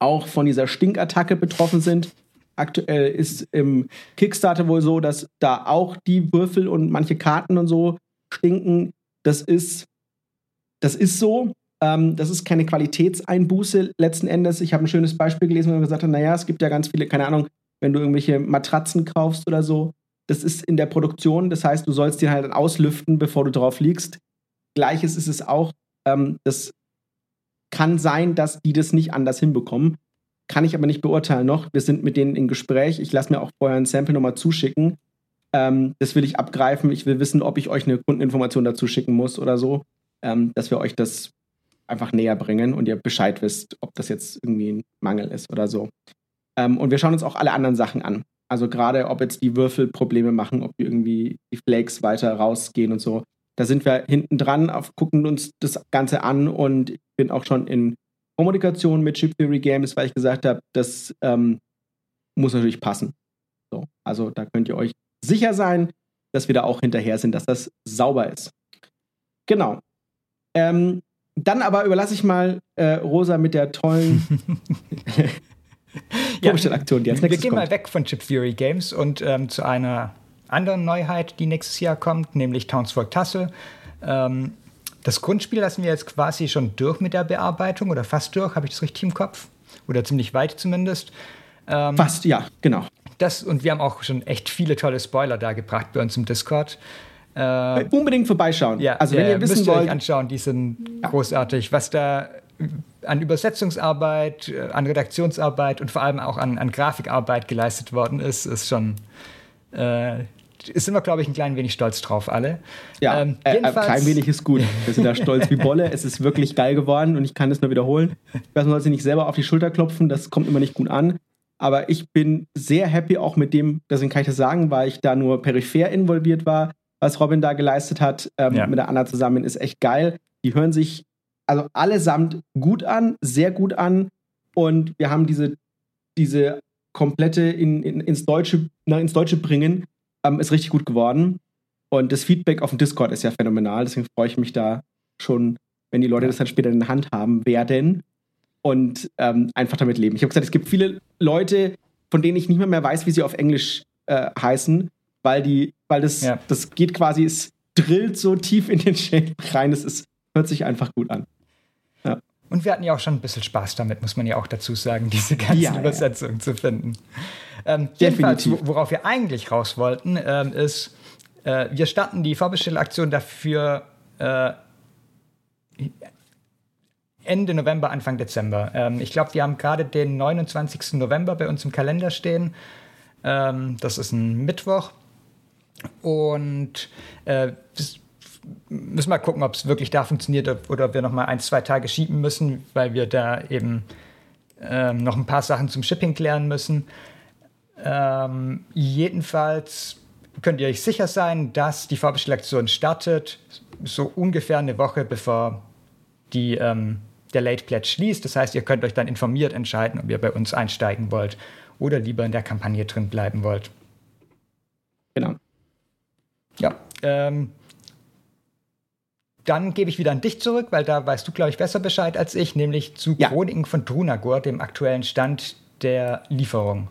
auch 0.00 0.26
von 0.26 0.46
dieser 0.46 0.66
Stinkattacke 0.66 1.36
betroffen 1.36 1.80
sind. 1.80 2.12
Aktuell 2.56 3.10
ist 3.10 3.46
im 3.52 3.88
Kickstarter 4.16 4.68
wohl 4.68 4.82
so, 4.82 5.00
dass 5.00 5.28
da 5.38 5.66
auch 5.66 5.96
die 6.06 6.32
Würfel 6.32 6.68
und 6.68 6.90
manche 6.90 7.16
Karten 7.16 7.56
und 7.56 7.66
so 7.66 7.98
stinken. 8.32 8.92
Das 9.24 9.42
ist, 9.42 9.86
das 10.80 10.94
ist 10.94 11.18
so. 11.18 11.52
Ähm, 11.82 12.16
das 12.16 12.30
ist 12.30 12.44
keine 12.44 12.66
Qualitätseinbuße 12.66 13.92
letzten 13.98 14.28
Endes. 14.28 14.60
Ich 14.60 14.72
habe 14.72 14.84
ein 14.84 14.88
schönes 14.88 15.16
Beispiel 15.16 15.48
gelesen, 15.48 15.70
wo 15.70 15.74
man 15.74 15.82
gesagt 15.82 16.02
hat, 16.02 16.10
naja, 16.10 16.34
es 16.34 16.46
gibt 16.46 16.62
ja 16.62 16.68
ganz 16.68 16.88
viele, 16.88 17.06
keine 17.06 17.26
Ahnung, 17.26 17.48
wenn 17.80 17.92
du 17.92 17.98
irgendwelche 17.98 18.38
Matratzen 18.38 19.04
kaufst 19.04 19.46
oder 19.48 19.62
so, 19.62 19.92
das 20.28 20.44
ist 20.44 20.64
in 20.64 20.76
der 20.76 20.86
Produktion, 20.86 21.50
das 21.50 21.64
heißt, 21.64 21.86
du 21.86 21.92
sollst 21.92 22.22
den 22.22 22.30
halt 22.30 22.50
auslüften, 22.52 23.18
bevor 23.18 23.44
du 23.44 23.50
drauf 23.50 23.80
liegst. 23.80 24.18
Gleiches 24.74 25.16
ist 25.16 25.28
es 25.28 25.42
auch. 25.42 25.72
Ähm, 26.06 26.38
das 26.44 26.72
kann 27.70 27.98
sein, 27.98 28.34
dass 28.34 28.60
die 28.60 28.72
das 28.72 28.92
nicht 28.92 29.14
anders 29.14 29.40
hinbekommen. 29.40 29.96
Kann 30.48 30.64
ich 30.64 30.74
aber 30.74 30.86
nicht 30.86 31.00
beurteilen 31.00 31.46
noch. 31.46 31.72
Wir 31.72 31.80
sind 31.80 32.04
mit 32.04 32.16
denen 32.16 32.36
in 32.36 32.48
Gespräch. 32.48 33.00
Ich 33.00 33.12
lasse 33.12 33.32
mir 33.32 33.40
auch 33.40 33.50
vorher 33.58 33.78
ein 33.78 33.86
Sample 33.86 34.12
nochmal 34.12 34.34
zuschicken. 34.34 34.98
Ähm, 35.54 35.94
das 35.98 36.14
will 36.14 36.24
ich 36.24 36.38
abgreifen. 36.38 36.92
Ich 36.92 37.06
will 37.06 37.20
wissen, 37.20 37.42
ob 37.42 37.58
ich 37.58 37.68
euch 37.68 37.86
eine 37.86 37.98
Kundeninformation 37.98 38.64
dazu 38.64 38.86
schicken 38.86 39.14
muss 39.14 39.38
oder 39.38 39.56
so, 39.56 39.82
ähm, 40.22 40.52
dass 40.54 40.70
wir 40.70 40.78
euch 40.78 40.94
das 40.94 41.30
einfach 41.86 42.12
näher 42.12 42.36
bringen 42.36 42.74
und 42.74 42.88
ihr 42.88 42.96
Bescheid 42.96 43.42
wisst, 43.42 43.76
ob 43.80 43.94
das 43.94 44.08
jetzt 44.08 44.38
irgendwie 44.42 44.72
ein 44.72 44.82
Mangel 45.00 45.28
ist 45.28 45.50
oder 45.50 45.68
so. 45.68 45.88
Ähm, 46.58 46.78
und 46.78 46.90
wir 46.90 46.98
schauen 46.98 47.12
uns 47.12 47.22
auch 47.22 47.36
alle 47.36 47.52
anderen 47.52 47.76
Sachen 47.76 48.02
an. 48.02 48.22
Also 48.50 48.68
gerade, 48.68 49.08
ob 49.08 49.20
jetzt 49.20 49.42
die 49.42 49.56
Würfel 49.56 49.88
Probleme 49.88 50.32
machen, 50.32 50.62
ob 50.62 50.72
irgendwie 50.76 51.38
die 51.52 51.58
Flakes 51.66 52.02
weiter 52.02 52.34
rausgehen 52.34 52.92
und 52.92 52.98
so 52.98 53.24
da 53.56 53.64
sind 53.64 53.84
wir 53.84 54.04
hinten 54.08 54.38
dran, 54.38 54.70
gucken 54.96 55.26
uns 55.26 55.50
das 55.60 55.84
Ganze 55.90 56.24
an 56.24 56.48
und 56.48 56.90
ich 56.90 57.00
bin 57.18 57.30
auch 57.30 57.44
schon 57.44 57.66
in 57.66 57.96
Kommunikation 58.38 59.02
mit 59.02 59.16
Chip 59.16 59.36
Theory 59.36 59.60
Games, 59.60 59.96
weil 59.96 60.06
ich 60.06 60.14
gesagt 60.14 60.46
habe, 60.46 60.60
das 60.74 61.14
ähm, 61.22 61.60
muss 62.38 62.54
natürlich 62.54 62.80
passen. 62.80 63.14
So, 63.72 63.84
also 64.04 64.30
da 64.30 64.46
könnt 64.46 64.68
ihr 64.68 64.76
euch 64.76 64.92
sicher 65.24 65.54
sein, 65.54 65.92
dass 66.34 66.48
wir 66.48 66.54
da 66.54 66.62
auch 66.64 66.80
hinterher 66.80 67.18
sind, 67.18 67.32
dass 67.32 67.44
das 67.44 67.70
sauber 67.86 68.32
ist. 68.32 68.50
Genau. 69.46 69.80
Ähm, 70.56 71.02
dann 71.38 71.62
aber 71.62 71.84
überlasse 71.84 72.14
ich 72.14 72.24
mal 72.24 72.60
äh, 72.76 72.94
Rosa 72.94 73.38
mit 73.38 73.54
der 73.54 73.72
tollen 73.72 74.26
Vorbestellaktion, 76.42 77.04
die 77.04 77.10
als 77.10 77.20
nächstes 77.22 77.42
Wir 77.42 77.50
gehen 77.50 77.56
kommt. 77.56 77.70
mal 77.70 77.70
weg 77.70 77.88
von 77.88 78.04
Chip 78.04 78.26
Theory 78.26 78.54
Games 78.54 78.92
und 78.92 79.22
ähm, 79.22 79.48
zu 79.48 79.62
einer 79.62 80.14
anderen 80.52 80.84
Neuheit, 80.84 81.38
die 81.38 81.46
nächstes 81.46 81.80
Jahr 81.80 81.96
kommt, 81.96 82.36
nämlich 82.36 82.66
Townsfolk 82.66 83.10
Tassel. 83.10 83.50
Ähm, 84.02 84.52
das 85.02 85.20
Grundspiel 85.20 85.60
lassen 85.60 85.82
wir 85.82 85.90
jetzt 85.90 86.06
quasi 86.06 86.48
schon 86.48 86.76
durch 86.76 87.00
mit 87.00 87.14
der 87.14 87.24
Bearbeitung 87.24 87.90
oder 87.90 88.04
fast 88.04 88.36
durch, 88.36 88.54
habe 88.54 88.66
ich 88.66 88.72
das 88.72 88.82
richtig 88.82 89.02
im 89.02 89.14
Kopf? 89.14 89.48
Oder 89.88 90.04
ziemlich 90.04 90.32
weit 90.34 90.52
zumindest. 90.52 91.12
Ähm, 91.66 91.96
fast, 91.96 92.24
ja, 92.24 92.46
genau. 92.60 92.86
Das, 93.18 93.42
und 93.42 93.64
wir 93.64 93.72
haben 93.72 93.80
auch 93.80 94.02
schon 94.02 94.26
echt 94.26 94.48
viele 94.48 94.76
tolle 94.76 95.00
Spoiler 95.00 95.38
da 95.38 95.52
gebracht 95.52 95.88
bei 95.92 96.00
uns 96.00 96.16
im 96.16 96.24
Discord. 96.24 96.78
Äh, 97.34 97.84
Unbedingt 97.90 98.26
vorbeischauen. 98.26 98.78
Ja, 98.80 98.96
also 98.96 99.16
wenn 99.16 99.24
ja, 99.24 99.30
ihr 99.30 99.40
wissen 99.40 99.56
müsst 99.56 99.66
wollt, 99.66 99.78
ihr 99.78 99.84
euch 99.84 99.90
anschauen, 99.90 100.28
die 100.28 100.38
sind 100.38 100.76
ja. 101.02 101.08
großartig. 101.08 101.72
Was 101.72 101.90
da 101.90 102.28
an 103.06 103.22
Übersetzungsarbeit, 103.22 104.48
äh, 104.48 104.68
an 104.72 104.86
Redaktionsarbeit 104.86 105.80
und 105.80 105.90
vor 105.90 106.02
allem 106.02 106.20
auch 106.20 106.36
an, 106.36 106.58
an 106.58 106.70
Grafikarbeit 106.70 107.48
geleistet 107.48 107.92
worden 107.92 108.20
ist, 108.20 108.46
ist 108.46 108.68
schon 108.68 108.96
äh, 109.72 110.24
sind 110.66 110.94
wir, 110.94 111.00
glaube 111.00 111.22
ich, 111.22 111.28
ein 111.28 111.34
klein 111.34 111.56
wenig 111.56 111.72
stolz 111.72 112.00
drauf, 112.00 112.30
alle. 112.30 112.58
Ja, 113.00 113.22
ähm, 113.22 113.36
äh, 113.44 113.56
äh 113.56 113.72
kein 113.72 114.04
wenig 114.06 114.28
ist 114.28 114.44
gut. 114.44 114.62
Wir 114.84 114.94
sind 114.94 115.04
da 115.04 115.14
stolz 115.14 115.50
wie 115.50 115.56
Bolle. 115.56 115.90
Es 115.92 116.04
ist 116.04 116.22
wirklich 116.22 116.54
geil 116.54 116.74
geworden 116.74 117.16
und 117.16 117.24
ich 117.24 117.34
kann 117.34 117.50
es 117.50 117.60
nur 117.60 117.70
wiederholen. 117.70 118.16
Ich 118.34 118.40
weiß, 118.54 118.64
man 118.64 118.70
soll 118.70 118.80
sich 118.80 118.92
nicht 118.92 119.02
selber 119.02 119.28
auf 119.28 119.34
die 119.34 119.42
Schulter 119.42 119.70
klopfen, 119.70 120.08
das 120.08 120.30
kommt 120.30 120.48
immer 120.48 120.60
nicht 120.60 120.74
gut 120.74 120.88
an. 120.88 121.18
Aber 121.58 121.88
ich 121.88 122.10
bin 122.10 122.48
sehr 122.56 122.88
happy 122.88 123.18
auch 123.18 123.36
mit 123.36 123.54
dem, 123.54 123.82
deswegen 123.88 124.10
kann 124.10 124.22
ich 124.22 124.26
das 124.26 124.36
sagen, 124.36 124.70
weil 124.70 124.88
ich 124.88 125.00
da 125.00 125.14
nur 125.14 125.42
peripher 125.42 125.90
involviert 125.90 126.44
war, 126.44 126.72
was 127.00 127.20
Robin 127.20 127.40
da 127.40 127.52
geleistet 127.52 128.00
hat. 128.00 128.30
Ähm, 128.36 128.54
ja. 128.54 128.66
Mit 128.66 128.78
der 128.78 128.88
Anna 128.88 129.06
zusammen 129.06 129.44
ist 129.44 129.60
echt 129.60 129.80
geil. 129.80 130.16
Die 130.44 130.54
hören 130.54 130.72
sich 130.72 131.04
also 131.46 131.68
allesamt 131.72 132.40
gut 132.58 132.82
an, 132.84 133.16
sehr 133.20 133.50
gut 133.50 133.74
an. 133.74 134.08
Und 134.54 134.94
wir 134.98 135.10
haben 135.10 135.26
diese, 135.26 135.54
diese 136.18 136.60
komplette 136.92 137.42
in, 137.42 137.82
in, 137.82 138.00
ins, 138.00 138.24
Deutsche, 138.24 138.68
na, 138.86 138.98
ins 138.98 139.12
Deutsche 139.12 139.36
bringen 139.36 139.84
ähm, 140.24 140.40
ist 140.40 140.52
richtig 140.52 140.70
gut 140.70 140.86
geworden. 140.86 141.40
Und 141.88 142.10
das 142.10 142.24
Feedback 142.24 142.62
auf 142.62 142.70
dem 142.70 142.78
Discord 142.78 143.12
ist 143.12 143.22
ja 143.22 143.30
phänomenal. 143.30 143.84
Deswegen 143.84 144.06
freue 144.14 144.26
ich 144.26 144.38
mich 144.38 144.52
da 144.52 144.82
schon, 145.20 145.58
wenn 145.90 146.00
die 146.00 146.06
Leute 146.06 146.26
das 146.26 146.38
dann 146.38 146.46
später 146.46 146.70
in 146.70 146.80
der 146.80 146.88
Hand 146.88 147.08
haben 147.12 147.44
werden 147.44 148.02
und 148.62 149.10
ähm, 149.18 149.50
einfach 149.54 149.76
damit 149.76 149.98
leben. 149.98 150.16
Ich 150.16 150.22
habe 150.22 150.28
gesagt, 150.28 150.44
es 150.44 150.50
gibt 150.50 150.68
viele 150.68 151.00
Leute, 151.18 151.74
von 152.10 152.22
denen 152.22 152.36
ich 152.36 152.48
nicht 152.48 152.58
mehr, 152.58 152.66
mehr 152.66 152.82
weiß, 152.82 153.06
wie 153.06 153.10
sie 153.10 153.22
auf 153.22 153.34
Englisch 153.34 153.82
äh, 154.06 154.30
heißen, 154.40 154.90
weil 155.22 155.42
die, 155.42 155.74
weil 155.88 156.00
das, 156.00 156.22
ja. 156.22 156.38
das 156.48 156.70
geht 156.70 156.94
quasi, 156.94 157.24
es 157.24 157.52
drillt 157.74 158.18
so 158.18 158.36
tief 158.36 158.68
in 158.68 158.78
den 158.78 158.96
Shape 158.96 159.34
rein. 159.52 159.72
Es 159.72 159.84
ist, 159.84 160.04
hört 160.34 160.48
sich 160.48 160.64
einfach 160.64 160.94
gut 160.94 161.10
an. 161.10 161.26
Ja. 162.04 162.20
Und 162.50 162.64
wir 162.64 162.72
hatten 162.72 162.84
ja 162.84 162.94
auch 162.94 163.00
schon 163.00 163.14
ein 163.14 163.20
bisschen 163.20 163.42
Spaß 163.42 163.76
damit, 163.76 164.02
muss 164.02 164.16
man 164.16 164.26
ja 164.26 164.36
auch 164.36 164.46
dazu 164.46 164.74
sagen, 164.74 165.10
diese 165.10 165.36
ganzen 165.36 165.60
ja, 165.60 165.78
Übersetzungen 165.78 166.40
zu 166.40 166.54
finden. 166.54 166.94
Ähm, 167.64 167.88
jedenfalls, 167.94 168.48
worauf 168.66 168.90
wir 168.90 169.06
eigentlich 169.06 169.50
raus 169.50 169.78
wollten, 169.78 170.18
ähm, 170.24 170.52
ist, 170.52 170.96
äh, 171.44 171.68
wir 171.70 171.86
starten 171.86 172.22
die 172.22 172.34
Vorbestellaktion 172.34 173.10
dafür 173.10 173.84
äh, 174.18 174.52
Ende 177.24 177.54
November, 177.54 177.90
Anfang 177.90 178.18
Dezember. 178.18 178.72
Ähm, 178.74 179.00
ich 179.00 179.12
glaube, 179.12 179.34
wir 179.34 179.42
haben 179.42 179.58
gerade 179.58 179.84
den 179.84 180.16
29. 180.16 180.94
November 180.94 181.36
bei 181.36 181.48
uns 181.48 181.64
im 181.64 181.72
Kalender 181.72 182.10
stehen. 182.10 182.54
Ähm, 183.24 183.76
das 183.80 183.98
ist 183.98 184.12
ein 184.12 184.44
Mittwoch. 184.44 184.90
Und 186.02 186.88
äh, 187.24 187.52
müssen 188.68 189.10
wir 189.10 189.18
gucken, 189.18 189.42
ob 189.42 189.54
es 189.54 189.66
wirklich 189.66 189.90
da 189.90 190.04
funktioniert 190.04 190.68
oder 190.68 190.86
ob 190.86 190.94
wir 190.94 191.02
noch 191.02 191.12
mal 191.12 191.26
ein, 191.26 191.40
zwei 191.40 191.60
Tage 191.60 191.88
schieben 191.88 192.20
müssen, 192.20 192.64
weil 192.74 192.94
wir 192.94 193.06
da 193.06 193.42
eben 193.48 193.84
ähm, 194.60 194.98
noch 194.98 195.16
ein 195.16 195.26
paar 195.26 195.42
Sachen 195.42 195.68
zum 195.68 195.82
Shipping 195.82 196.14
klären 196.14 196.48
müssen. 196.48 196.86
Ähm, 197.84 198.64
jedenfalls 198.74 199.96
könnt 200.40 200.60
ihr 200.60 200.68
euch 200.68 200.82
sicher 200.82 201.06
sein, 201.06 201.52
dass 201.52 201.88
die 201.88 201.96
Vorbestellaktion 201.96 202.68
startet, 202.68 203.38
so 203.84 204.12
ungefähr 204.14 204.58
eine 204.58 204.78
Woche 204.78 205.04
bevor 205.04 205.62
die, 206.32 206.54
ähm, 206.54 207.00
der 207.34 207.42
Late 207.42 207.64
Pledge 207.64 207.88
schließt. 207.88 208.24
Das 208.24 208.36
heißt, 208.36 208.54
ihr 208.54 208.62
könnt 208.62 208.84
euch 208.84 208.94
dann 208.94 209.08
informiert 209.08 209.52
entscheiden, 209.52 210.00
ob 210.00 210.08
ihr 210.08 210.18
bei 210.18 210.30
uns 210.30 210.54
einsteigen 210.54 211.10
wollt 211.10 211.36
oder 211.78 211.98
lieber 211.98 212.24
in 212.24 212.32
der 212.32 212.42
Kampagne 212.42 212.84
drin 212.84 213.08
bleiben 213.08 213.42
wollt. 213.42 213.70
Genau. 215.14 215.34
Ja. 216.58 216.74
Ähm, 217.02 217.50
dann 219.44 219.74
gebe 219.74 219.90
ich 219.90 219.98
wieder 219.98 220.12
an 220.12 220.20
dich 220.20 220.40
zurück, 220.40 220.68
weil 220.70 220.84
da 220.84 221.04
weißt 221.04 221.26
du, 221.26 221.32
glaube 221.32 221.50
ich, 221.50 221.56
besser 221.56 221.80
Bescheid 221.80 222.16
als 222.16 222.34
ich, 222.34 222.54
nämlich 222.54 222.96
zu 222.96 223.16
ja. 223.18 223.28
Chroniken 223.28 223.64
von 223.64 223.84
Drunagor, 223.84 224.40
dem 224.40 224.60
aktuellen 224.60 225.02
Stand 225.02 225.56
der 225.82 226.22
Lieferung. 226.28 226.88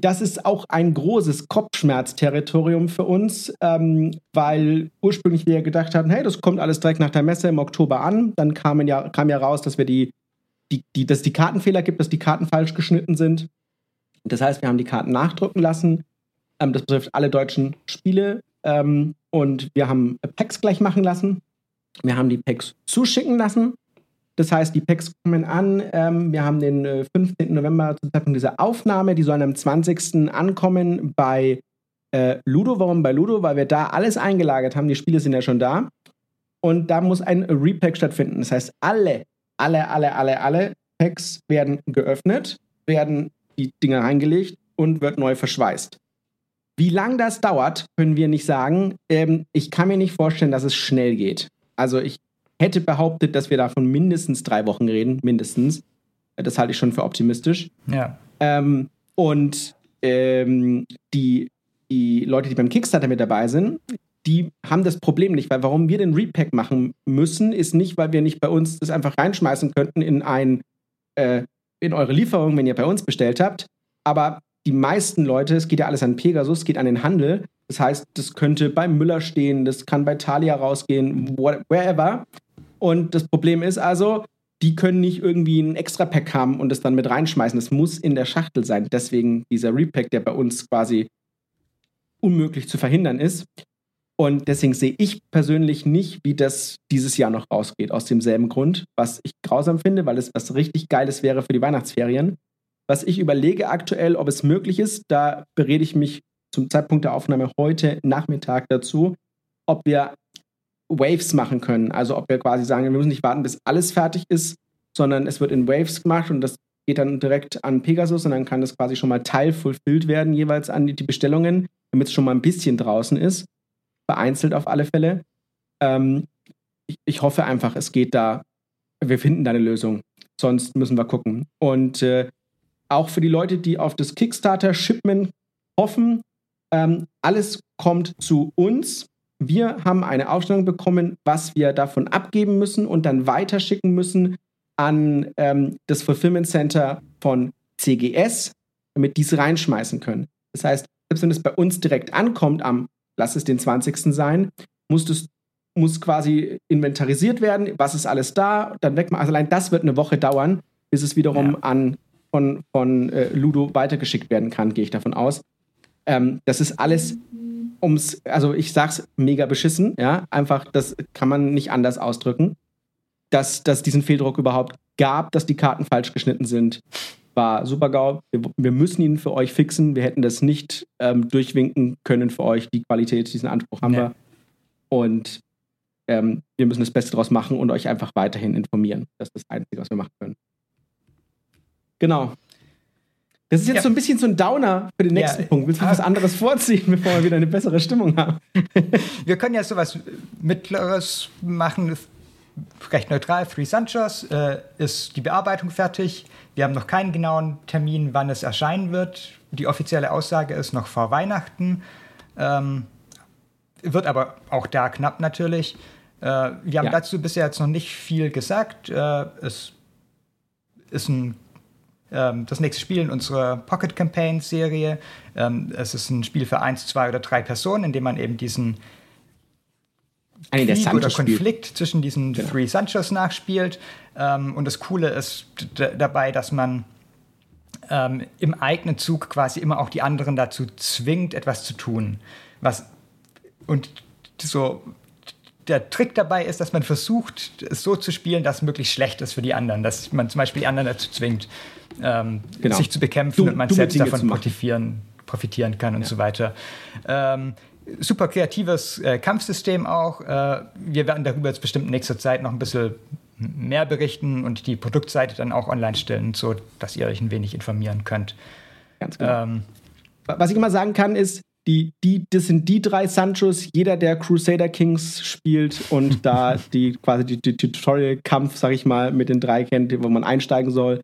Das 0.00 0.20
ist 0.20 0.44
auch 0.46 0.64
ein 0.68 0.94
großes 0.94 1.48
Kopfschmerzterritorium 1.48 2.88
für 2.88 3.04
uns, 3.04 3.52
ähm, 3.60 4.12
weil 4.32 4.90
ursprünglich 5.00 5.46
wir 5.46 5.62
gedacht 5.62 5.94
hatten, 5.94 6.10
hey, 6.10 6.22
das 6.22 6.40
kommt 6.40 6.60
alles 6.60 6.80
direkt 6.80 7.00
nach 7.00 7.10
der 7.10 7.22
Messe 7.22 7.48
im 7.48 7.58
Oktober 7.58 8.00
an. 8.00 8.32
Dann 8.36 8.54
kam 8.54 8.80
ja, 8.86 9.08
kam 9.08 9.28
ja 9.28 9.38
raus, 9.38 9.62
dass 9.62 9.78
wir 9.78 9.84
die, 9.84 10.10
die, 10.72 10.82
die, 10.96 11.06
dass 11.06 11.22
die 11.22 11.32
Kartenfehler 11.32 11.82
gibt, 11.82 12.00
dass 12.00 12.08
die 12.08 12.18
Karten 12.18 12.46
falsch 12.46 12.74
geschnitten 12.74 13.16
sind. 13.16 13.48
Das 14.24 14.40
heißt, 14.40 14.62
wir 14.62 14.68
haben 14.68 14.78
die 14.78 14.84
Karten 14.84 15.10
nachdrucken 15.10 15.60
lassen. 15.60 16.04
Ähm, 16.60 16.72
das 16.72 16.82
betrifft 16.82 17.14
alle 17.14 17.30
deutschen 17.30 17.76
Spiele. 17.86 18.40
Ähm, 18.62 19.14
und 19.30 19.68
wir 19.74 19.88
haben 19.88 20.18
Packs 20.36 20.60
gleich 20.60 20.80
machen 20.80 21.04
lassen. 21.04 21.42
Wir 22.02 22.16
haben 22.16 22.28
die 22.28 22.38
Packs 22.38 22.74
zuschicken 22.86 23.36
lassen. 23.36 23.74
Das 24.36 24.50
heißt, 24.50 24.74
die 24.74 24.80
Packs 24.80 25.12
kommen 25.22 25.44
an. 25.44 25.82
Ähm, 25.92 26.32
wir 26.32 26.44
haben 26.44 26.60
den 26.60 26.84
äh, 26.84 27.04
15. 27.16 27.52
November 27.54 27.96
zum 28.00 28.12
Zeitpunkt 28.12 28.36
dieser 28.36 28.58
Aufnahme. 28.58 29.14
Die 29.14 29.22
sollen 29.22 29.42
am 29.42 29.54
20. 29.54 30.32
ankommen 30.32 31.12
bei 31.14 31.60
äh, 32.12 32.38
Ludo. 32.44 32.78
Warum 32.78 33.02
bei 33.02 33.12
Ludo? 33.12 33.42
Weil 33.42 33.56
wir 33.56 33.66
da 33.66 33.86
alles 33.86 34.16
eingelagert 34.16 34.74
haben. 34.74 34.88
Die 34.88 34.96
Spiele 34.96 35.20
sind 35.20 35.32
ja 35.32 35.42
schon 35.42 35.58
da. 35.58 35.88
Und 36.60 36.88
da 36.88 37.00
muss 37.00 37.20
ein 37.20 37.44
Repack 37.44 37.96
stattfinden. 37.96 38.38
Das 38.38 38.50
heißt, 38.50 38.72
alle, 38.80 39.24
alle, 39.56 39.88
alle, 39.88 40.14
alle, 40.14 40.40
alle 40.40 40.72
Packs 40.98 41.40
werden 41.48 41.80
geöffnet, 41.86 42.56
werden 42.86 43.30
die 43.58 43.70
Dinger 43.82 44.00
reingelegt 44.00 44.56
und 44.76 45.00
wird 45.00 45.18
neu 45.18 45.36
verschweißt. 45.36 45.98
Wie 46.76 46.88
lange 46.88 47.18
das 47.18 47.40
dauert, 47.40 47.86
können 47.96 48.16
wir 48.16 48.26
nicht 48.28 48.46
sagen. 48.46 48.96
Ähm, 49.08 49.46
ich 49.52 49.70
kann 49.70 49.88
mir 49.88 49.96
nicht 49.96 50.12
vorstellen, 50.12 50.50
dass 50.50 50.64
es 50.64 50.74
schnell 50.74 51.14
geht. 51.14 51.48
Also 51.76 52.00
ich 52.00 52.16
hätte 52.60 52.80
behauptet, 52.80 53.34
dass 53.34 53.50
wir 53.50 53.56
davon 53.56 53.86
mindestens 53.86 54.42
drei 54.42 54.66
Wochen 54.66 54.88
reden, 54.88 55.20
mindestens. 55.22 55.82
Das 56.36 56.58
halte 56.58 56.72
ich 56.72 56.78
schon 56.78 56.92
für 56.92 57.04
optimistisch. 57.04 57.70
Ja. 57.86 58.18
Ähm, 58.40 58.88
und 59.14 59.74
ähm, 60.02 60.86
die, 61.12 61.48
die 61.90 62.24
Leute, 62.24 62.48
die 62.48 62.54
beim 62.54 62.68
Kickstarter 62.68 63.08
mit 63.08 63.20
dabei 63.20 63.48
sind, 63.48 63.80
die 64.26 64.50
haben 64.66 64.84
das 64.84 64.98
Problem 64.98 65.32
nicht, 65.32 65.50
weil 65.50 65.62
warum 65.62 65.88
wir 65.88 65.98
den 65.98 66.14
Repack 66.14 66.52
machen 66.54 66.94
müssen, 67.04 67.52
ist 67.52 67.74
nicht, 67.74 67.96
weil 67.96 68.12
wir 68.12 68.22
nicht 68.22 68.40
bei 68.40 68.48
uns 68.48 68.78
das 68.78 68.90
einfach 68.90 69.16
reinschmeißen 69.18 69.72
könnten 69.74 70.02
in 70.02 70.22
ein 70.22 70.62
äh, 71.14 71.42
in 71.80 71.92
eure 71.92 72.12
Lieferung, 72.12 72.56
wenn 72.56 72.66
ihr 72.66 72.74
bei 72.74 72.84
uns 72.84 73.02
bestellt 73.02 73.40
habt. 73.40 73.66
Aber 74.04 74.40
die 74.66 74.72
meisten 74.72 75.24
Leute, 75.24 75.56
es 75.56 75.68
geht 75.68 75.80
ja 75.80 75.86
alles 75.86 76.02
an 76.02 76.16
Pegasus, 76.16 76.58
es 76.58 76.64
geht 76.64 76.78
an 76.78 76.86
den 76.86 77.02
Handel. 77.02 77.44
Das 77.68 77.80
heißt, 77.80 78.04
das 78.14 78.34
könnte 78.34 78.70
bei 78.70 78.88
Müller 78.88 79.20
stehen, 79.20 79.64
das 79.64 79.86
kann 79.86 80.04
bei 80.04 80.14
Thalia 80.14 80.54
rausgehen, 80.54 81.36
wherever. 81.36 82.24
Und 82.78 83.14
das 83.14 83.26
Problem 83.28 83.62
ist 83.62 83.78
also, 83.78 84.24
die 84.62 84.76
können 84.76 85.00
nicht 85.00 85.22
irgendwie 85.22 85.60
ein 85.60 85.76
Extra-Pack 85.76 86.32
haben 86.32 86.60
und 86.60 86.72
es 86.72 86.80
dann 86.80 86.94
mit 86.94 87.08
reinschmeißen. 87.08 87.58
Das 87.58 87.70
muss 87.70 87.98
in 87.98 88.14
der 88.14 88.24
Schachtel 88.24 88.64
sein. 88.64 88.88
Deswegen 88.90 89.44
dieser 89.50 89.74
Repack, 89.74 90.10
der 90.10 90.20
bei 90.20 90.32
uns 90.32 90.68
quasi 90.68 91.08
unmöglich 92.20 92.68
zu 92.68 92.78
verhindern 92.78 93.20
ist. 93.20 93.44
Und 94.16 94.46
deswegen 94.46 94.74
sehe 94.74 94.94
ich 94.96 95.20
persönlich 95.30 95.86
nicht, 95.86 96.20
wie 96.24 96.34
das 96.34 96.76
dieses 96.90 97.16
Jahr 97.16 97.30
noch 97.30 97.46
rausgeht. 97.52 97.90
Aus 97.90 98.04
demselben 98.04 98.48
Grund, 98.48 98.84
was 98.96 99.20
ich 99.24 99.32
grausam 99.42 99.78
finde, 99.80 100.06
weil 100.06 100.18
es 100.18 100.30
was 100.32 100.54
richtig 100.54 100.88
Geiles 100.88 101.22
wäre 101.22 101.42
für 101.42 101.52
die 101.52 101.60
Weihnachtsferien. 101.60 102.38
Was 102.86 103.02
ich 103.02 103.18
überlege 103.18 103.68
aktuell, 103.68 104.14
ob 104.14 104.28
es 104.28 104.42
möglich 104.42 104.78
ist, 104.78 105.04
da 105.08 105.44
berede 105.56 105.82
ich 105.82 105.94
mich 105.94 106.22
zum 106.54 106.70
Zeitpunkt 106.70 107.04
der 107.04 107.14
Aufnahme 107.14 107.50
heute 107.58 107.98
Nachmittag 108.04 108.66
dazu, 108.68 109.16
ob 109.66 109.82
wir 109.84 110.14
Waves 110.88 111.32
machen 111.32 111.60
können. 111.60 111.92
Also 111.92 112.16
ob 112.16 112.28
wir 112.28 112.38
quasi 112.38 112.64
sagen, 112.64 112.84
wir 112.84 112.90
müssen 112.90 113.08
nicht 113.08 113.22
warten, 113.22 113.42
bis 113.42 113.58
alles 113.64 113.92
fertig 113.92 114.24
ist, 114.28 114.56
sondern 114.96 115.26
es 115.26 115.40
wird 115.40 115.52
in 115.52 115.66
Waves 115.66 116.02
gemacht 116.02 116.30
und 116.30 116.40
das 116.40 116.56
geht 116.86 116.98
dann 116.98 117.20
direkt 117.20 117.64
an 117.64 117.82
Pegasus 117.82 118.24
und 118.24 118.32
dann 118.32 118.44
kann 118.44 118.60
das 118.60 118.76
quasi 118.76 118.96
schon 118.96 119.08
mal 119.08 119.22
teilfulfilled 119.22 120.06
werden, 120.06 120.34
jeweils 120.34 120.70
an 120.70 120.86
die 120.86 121.02
Bestellungen, 121.02 121.66
damit 121.92 122.08
es 122.08 122.14
schon 122.14 122.24
mal 122.24 122.32
ein 122.32 122.42
bisschen 122.42 122.76
draußen 122.76 123.16
ist. 123.16 123.46
Vereinzelt 124.10 124.52
auf 124.52 124.68
alle 124.68 124.84
Fälle. 124.84 125.22
Ähm, 125.80 126.24
ich, 126.86 126.96
ich, 127.06 127.22
hoffe 127.22 127.44
einfach, 127.44 127.74
es 127.74 127.92
geht 127.92 128.14
da, 128.14 128.42
wir 129.02 129.18
finden 129.18 129.44
da 129.44 129.50
eine 129.50 129.60
Lösung. 129.60 130.02
Sonst 130.38 130.76
müssen 130.76 130.98
wir 130.98 131.06
gucken. 131.06 131.46
Und 131.58 132.02
äh, 132.02 132.28
auch 132.90 133.08
für 133.08 133.22
die 133.22 133.28
Leute, 133.28 133.56
die 133.56 133.78
auf 133.78 133.94
das 133.94 134.14
Kickstarter-Shipment 134.14 135.30
hoffen, 135.80 136.20
ähm, 136.70 137.06
alles 137.22 137.60
kommt 137.78 138.14
zu 138.22 138.52
uns 138.56 139.06
wir 139.48 139.84
haben 139.84 140.04
eine 140.04 140.30
Aufstellung 140.30 140.64
bekommen, 140.64 141.16
was 141.24 141.54
wir 141.54 141.72
davon 141.72 142.08
abgeben 142.08 142.58
müssen 142.58 142.86
und 142.86 143.06
dann 143.06 143.26
weiterschicken 143.26 143.92
müssen 143.94 144.36
an 144.76 145.32
ähm, 145.36 145.78
das 145.86 146.02
Fulfillment 146.02 146.46
Center 146.46 147.00
von 147.20 147.52
CGS, 147.78 148.52
damit 148.94 149.16
die 149.16 149.22
es 149.22 149.36
reinschmeißen 149.36 150.00
können. 150.00 150.26
Das 150.52 150.64
heißt, 150.64 150.86
selbst 151.10 151.22
wenn 151.22 151.30
es 151.30 151.42
bei 151.42 151.52
uns 151.52 151.80
direkt 151.80 152.12
ankommt, 152.14 152.62
am, 152.62 152.88
lass 153.16 153.36
es 153.36 153.44
den 153.44 153.58
20. 153.58 153.96
sein, 154.14 154.50
muss 154.88 155.08
es 155.08 155.28
muss 155.76 156.00
quasi 156.00 156.58
inventarisiert 156.68 157.40
werden, 157.40 157.74
was 157.78 157.94
ist 157.94 158.06
alles 158.06 158.32
da, 158.34 158.76
dann 158.80 158.96
weg. 158.96 159.08
Also 159.12 159.30
allein 159.30 159.48
das 159.48 159.72
wird 159.72 159.82
eine 159.82 159.96
Woche 159.96 160.18
dauern, 160.18 160.60
bis 160.90 161.02
es 161.02 161.16
wiederum 161.16 161.52
ja. 161.52 161.58
an 161.62 161.96
von, 162.30 162.62
von 162.72 163.10
äh, 163.10 163.28
Ludo 163.32 163.74
weitergeschickt 163.74 164.30
werden 164.30 164.50
kann, 164.50 164.74
gehe 164.74 164.84
ich 164.84 164.90
davon 164.90 165.14
aus. 165.14 165.42
Ähm, 166.06 166.40
das 166.44 166.60
ist 166.60 166.78
alles 166.78 167.16
ums, 167.84 168.20
also 168.24 168.54
ich 168.54 168.72
sag's 168.72 169.06
mega 169.16 169.46
beschissen, 169.46 169.94
ja, 169.98 170.24
einfach, 170.30 170.64
das 170.72 170.96
kann 171.12 171.28
man 171.28 171.54
nicht 171.54 171.70
anders 171.70 171.98
ausdrücken, 171.98 172.56
dass, 173.30 173.62
dass 173.62 173.82
diesen 173.82 174.02
Fehldruck 174.02 174.38
überhaupt 174.38 174.76
gab, 174.96 175.30
dass 175.32 175.46
die 175.46 175.56
Karten 175.56 175.84
falsch 175.84 176.12
geschnitten 176.12 176.44
sind, 176.44 176.80
war 177.34 177.66
super 177.66 177.90
GAU. 177.90 178.20
Wir, 178.30 178.42
wir 178.56 178.72
müssen 178.72 179.02
ihn 179.02 179.18
für 179.18 179.32
euch 179.32 179.52
fixen. 179.52 179.96
Wir 179.96 180.04
hätten 180.04 180.22
das 180.22 180.40
nicht 180.40 180.86
ähm, 181.00 181.28
durchwinken 181.28 181.96
können 182.04 182.30
für 182.30 182.44
euch. 182.44 182.68
Die 182.70 182.82
Qualität, 182.84 183.32
diesen 183.32 183.48
Anspruch 183.48 183.82
haben 183.82 183.92
nee. 183.92 183.98
wir. 183.98 184.14
Und 184.88 185.40
ähm, 186.06 186.42
wir 186.56 186.66
müssen 186.66 186.80
das 186.80 186.90
Beste 186.90 187.12
daraus 187.12 187.30
machen 187.30 187.58
und 187.58 187.70
euch 187.70 187.88
einfach 187.88 188.12
weiterhin 188.14 188.54
informieren. 188.54 189.06
Das 189.18 189.28
ist 189.28 189.34
das 189.34 189.42
Einzige, 189.48 189.80
was 189.80 189.90
wir 189.90 189.96
machen 189.96 190.12
können. 190.20 190.36
Genau. 191.98 192.34
Das 193.54 193.60
ist 193.60 193.68
jetzt 193.68 193.76
ja. 193.76 193.82
so 193.82 193.88
ein 193.88 193.94
bisschen 193.94 194.18
so 194.18 194.26
ein 194.26 194.36
Downer 194.36 194.90
für 194.96 195.04
den 195.04 195.14
nächsten 195.14 195.42
ja. 195.42 195.48
Punkt. 195.48 195.68
Willst 195.68 195.80
du 195.80 195.86
was 195.86 196.00
anderes 196.00 196.34
vorziehen, 196.34 196.82
bevor 196.86 197.12
wir 197.12 197.22
wieder 197.24 197.36
eine 197.36 197.46
bessere 197.46 197.78
Stimmung 197.78 198.16
haben? 198.16 198.40
wir 199.24 199.38
können 199.38 199.54
ja 199.54 199.62
sowas 199.62 199.96
Mittleres 200.42 201.28
machen, 201.40 201.96
recht 202.90 203.10
neutral. 203.10 203.46
Three 203.46 203.64
Sanchos 203.64 204.24
äh, 204.24 204.58
ist 204.78 205.16
die 205.16 205.20
Bearbeitung 205.20 205.70
fertig. 205.70 206.26
Wir 206.56 206.64
haben 206.64 206.74
noch 206.74 206.88
keinen 206.88 207.12
genauen 207.12 207.58
Termin, 207.68 208.12
wann 208.12 208.28
es 208.28 208.42
erscheinen 208.42 208.90
wird. 208.90 209.34
Die 209.52 209.68
offizielle 209.68 210.10
Aussage 210.10 210.54
ist 210.54 210.72
noch 210.72 210.88
vor 210.88 211.12
Weihnachten. 211.12 211.82
Ähm, 212.36 212.86
wird 213.82 214.06
aber 214.06 214.34
auch 214.50 214.66
da 214.66 214.88
knapp 214.88 215.20
natürlich. 215.20 215.76
Äh, 216.20 216.26
wir 216.26 216.78
haben 216.80 216.86
ja. 216.86 216.90
dazu 216.90 217.22
bisher 217.22 217.46
jetzt 217.46 217.60
noch 217.60 217.68
nicht 217.68 217.94
viel 217.94 218.30
gesagt. 218.30 218.88
Äh, 218.88 219.26
es 219.42 219.74
ist 220.90 221.08
ein 221.08 221.36
das 222.10 222.60
nächste 222.60 222.80
Spiel 222.80 222.98
in 222.98 223.10
unserer 223.10 223.56
Pocket 223.56 223.96
Campaign 223.96 224.40
Serie. 224.40 224.98
Ähm, 225.34 225.72
es 225.76 225.94
ist 225.94 226.10
ein 226.10 226.22
Spiel 226.22 226.46
für 226.46 226.60
eins, 226.60 226.86
zwei 226.86 227.08
oder 227.08 227.18
drei 227.18 227.42
Personen, 227.42 227.84
in 227.84 227.92
dem 227.92 228.04
man 228.04 228.18
eben 228.18 228.36
diesen 228.36 228.76
Krieg 230.50 230.94
oder 230.94 231.10
Konflikt 231.10 231.66
spielt. 231.66 231.76
zwischen 231.76 232.02
diesen 232.02 232.32
genau. 232.32 232.50
Three 232.50 232.66
Sanchos 232.66 233.10
nachspielt. 233.10 233.80
Ähm, 234.16 234.54
und 234.56 234.64
das 234.64 234.78
Coole 234.78 235.08
ist 235.08 235.46
dabei, 235.74 236.30
dass 236.30 236.52
man 236.52 236.84
ähm, 237.90 238.26
im 238.38 238.54
eigenen 238.54 238.98
Zug 238.98 239.28
quasi 239.30 239.60
immer 239.60 239.78
auch 239.78 239.90
die 239.90 240.02
anderen 240.02 240.36
dazu 240.36 240.66
zwingt, 240.76 241.34
etwas 241.34 241.64
zu 241.64 241.74
tun. 241.74 242.18
Was 242.60 242.86
und 243.66 243.90
so 244.40 244.82
der 245.68 245.90
Trick 245.90 246.14
dabei 246.14 246.44
ist, 246.44 246.60
dass 246.60 246.72
man 246.72 246.82
versucht, 246.82 247.62
es 247.70 247.82
so 247.82 247.96
zu 247.96 248.12
spielen, 248.12 248.42
dass 248.42 248.56
es 248.56 248.62
möglichst 248.62 248.92
schlecht 248.92 249.20
ist 249.20 249.32
für 249.32 249.42
die 249.42 249.54
anderen. 249.54 249.82
Dass 249.82 250.12
man 250.12 250.28
zum 250.28 250.38
Beispiel 250.38 250.60
die 250.60 250.66
anderen 250.66 250.86
dazu 250.86 251.10
zwingt, 251.10 251.48
ähm, 252.02 252.42
genau. 252.60 252.76
sich 252.76 252.90
zu 252.90 253.00
bekämpfen 253.00 253.44
du, 253.44 253.50
und 253.50 253.56
man 253.56 253.68
selbst 253.68 253.98
davon 253.98 254.28
profitieren, 254.28 255.02
profitieren 255.26 255.78
kann 255.78 255.94
und 255.94 256.02
ja. 256.02 256.08
so 256.08 256.18
weiter. 256.18 256.54
Ähm, 257.06 257.54
super 258.00 258.28
kreatives 258.28 258.98
äh, 258.98 259.18
Kampfsystem 259.18 259.86
auch. 259.86 260.20
Äh, 260.20 260.62
wir 260.76 261.06
werden 261.06 261.24
darüber 261.24 261.48
jetzt 261.48 261.60
bestimmt 261.60 261.86
in 261.86 261.90
nächster 261.90 262.18
Zeit 262.18 262.42
noch 262.42 262.50
ein 262.50 262.58
bisschen 262.58 262.94
mehr 263.38 263.84
berichten 263.84 264.44
und 264.44 264.66
die 264.66 264.76
Produktseite 264.76 265.34
dann 265.34 265.52
auch 265.52 265.68
online 265.68 265.96
stellen, 265.96 266.34
so 266.34 266.54
dass 266.78 266.96
ihr 266.96 267.06
euch 267.06 267.20
ein 267.20 267.30
wenig 267.30 267.54
informieren 267.54 268.04
könnt. 268.04 268.36
Ganz 269.00 269.18
genau. 269.18 269.42
Ähm, 269.42 269.62
Was 270.26 270.50
ich 270.50 270.56
immer 270.56 270.70
sagen 270.70 270.92
kann, 270.92 271.16
ist, 271.16 271.40
die, 271.66 271.92
die, 272.02 272.24
das 272.30 272.46
sind 272.46 272.68
die 272.68 272.82
drei 272.82 273.06
Sanchos, 273.06 273.68
jeder, 273.74 273.96
der 273.96 274.16
Crusader 274.16 274.68
Kings 274.68 275.24
spielt 275.24 275.80
und 275.90 276.24
da 276.26 276.56
die 276.72 276.92
quasi 276.92 277.24
die, 277.24 277.40
die 277.40 277.56
Tutorial-Kampf, 277.56 278.56
sag 278.56 278.72
ich 278.72 278.84
mal, 278.84 279.12
mit 279.12 279.28
den 279.28 279.40
drei 279.40 279.64
kennt, 279.64 279.94
wo 280.02 280.08
man 280.08 280.24
einsteigen 280.24 280.70
soll. 280.70 281.00